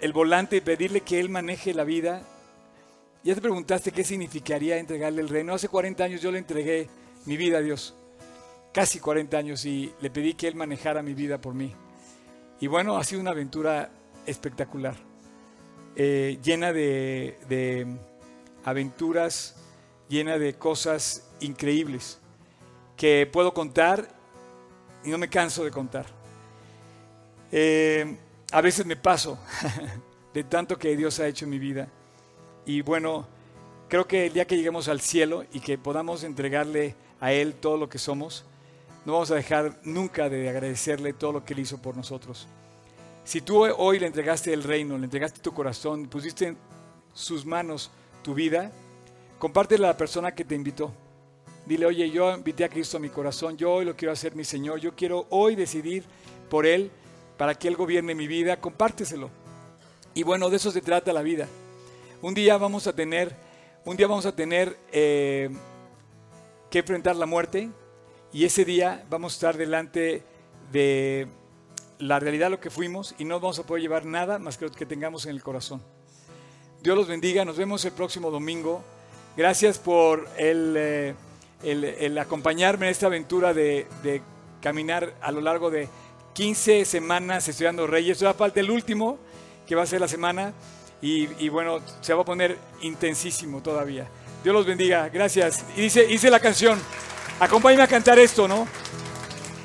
[0.00, 2.22] el volante y pedirle que Él maneje la vida.
[3.22, 5.52] ¿Ya te preguntaste qué significaría entregarle el reino?
[5.52, 6.88] Hace 40 años yo le entregué
[7.26, 7.94] mi vida a Dios.
[8.72, 11.74] Casi 40 años y le pedí que Él manejara mi vida por mí.
[12.60, 13.90] Y bueno, ha sido una aventura
[14.24, 14.96] espectacular,
[15.96, 17.86] eh, llena de, de
[18.64, 19.56] aventuras,
[20.08, 22.23] llena de cosas increíbles
[22.96, 24.08] que puedo contar
[25.04, 26.06] y no me canso de contar.
[27.52, 28.16] Eh,
[28.50, 29.38] a veces me paso
[30.34, 31.88] de tanto que Dios ha hecho en mi vida.
[32.66, 33.26] Y bueno,
[33.88, 37.76] creo que el día que lleguemos al cielo y que podamos entregarle a Él todo
[37.76, 38.44] lo que somos,
[39.04, 42.48] no vamos a dejar nunca de agradecerle todo lo que Él hizo por nosotros.
[43.24, 46.58] Si tú hoy le entregaste el reino, le entregaste tu corazón, pusiste en
[47.12, 47.90] sus manos
[48.22, 48.70] tu vida,
[49.38, 50.92] compártela a la persona que te invitó.
[51.66, 54.44] Dile, oye, yo invité a Cristo a mi corazón, yo hoy lo quiero hacer mi
[54.44, 56.04] Señor, yo quiero hoy decidir
[56.50, 56.90] por Él
[57.38, 59.30] para que Él gobierne mi vida, compárteselo.
[60.12, 61.48] Y bueno, de eso se trata la vida.
[62.20, 63.34] Un día vamos a tener,
[63.84, 65.48] un día vamos a tener eh,
[66.70, 67.70] que enfrentar la muerte
[68.32, 70.22] y ese día vamos a estar delante
[70.70, 71.28] de
[71.98, 74.70] la realidad lo que fuimos y no vamos a poder llevar nada más que lo
[74.70, 75.82] que tengamos en el corazón.
[76.82, 78.82] Dios los bendiga, nos vemos el próximo domingo.
[79.36, 81.14] Gracias por el, eh,
[81.64, 84.22] el, el acompañarme en esta aventura de, de,
[84.60, 85.88] caminar a lo largo de
[86.32, 88.18] 15 semanas estudiando Reyes.
[88.18, 89.18] Todavía falta el último,
[89.66, 90.54] que va a ser la semana,
[91.02, 94.08] y, y, bueno, se va a poner intensísimo todavía.
[94.42, 95.64] Dios los bendiga, gracias.
[95.76, 96.80] Y dice, dice la canción,
[97.40, 98.66] acompáñame a cantar esto, ¿no?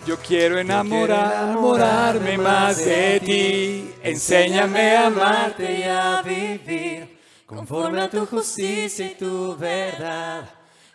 [0.05, 8.25] Yo quiero enamorarme más de ti, enséñame a amarte y a vivir conforme a tu
[8.25, 10.58] justicia y tu verdad.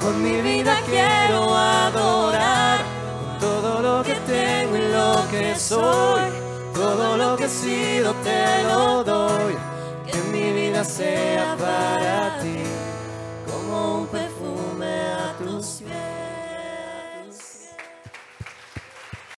[0.00, 2.78] Con mi vida quiero adorar
[3.20, 6.22] con todo lo que tengo y lo que soy.
[6.74, 9.56] Todo lo que he sido te lo doy.
[10.10, 12.62] Que mi vida sea para ti
[13.50, 16.17] como un perfume a tus pies.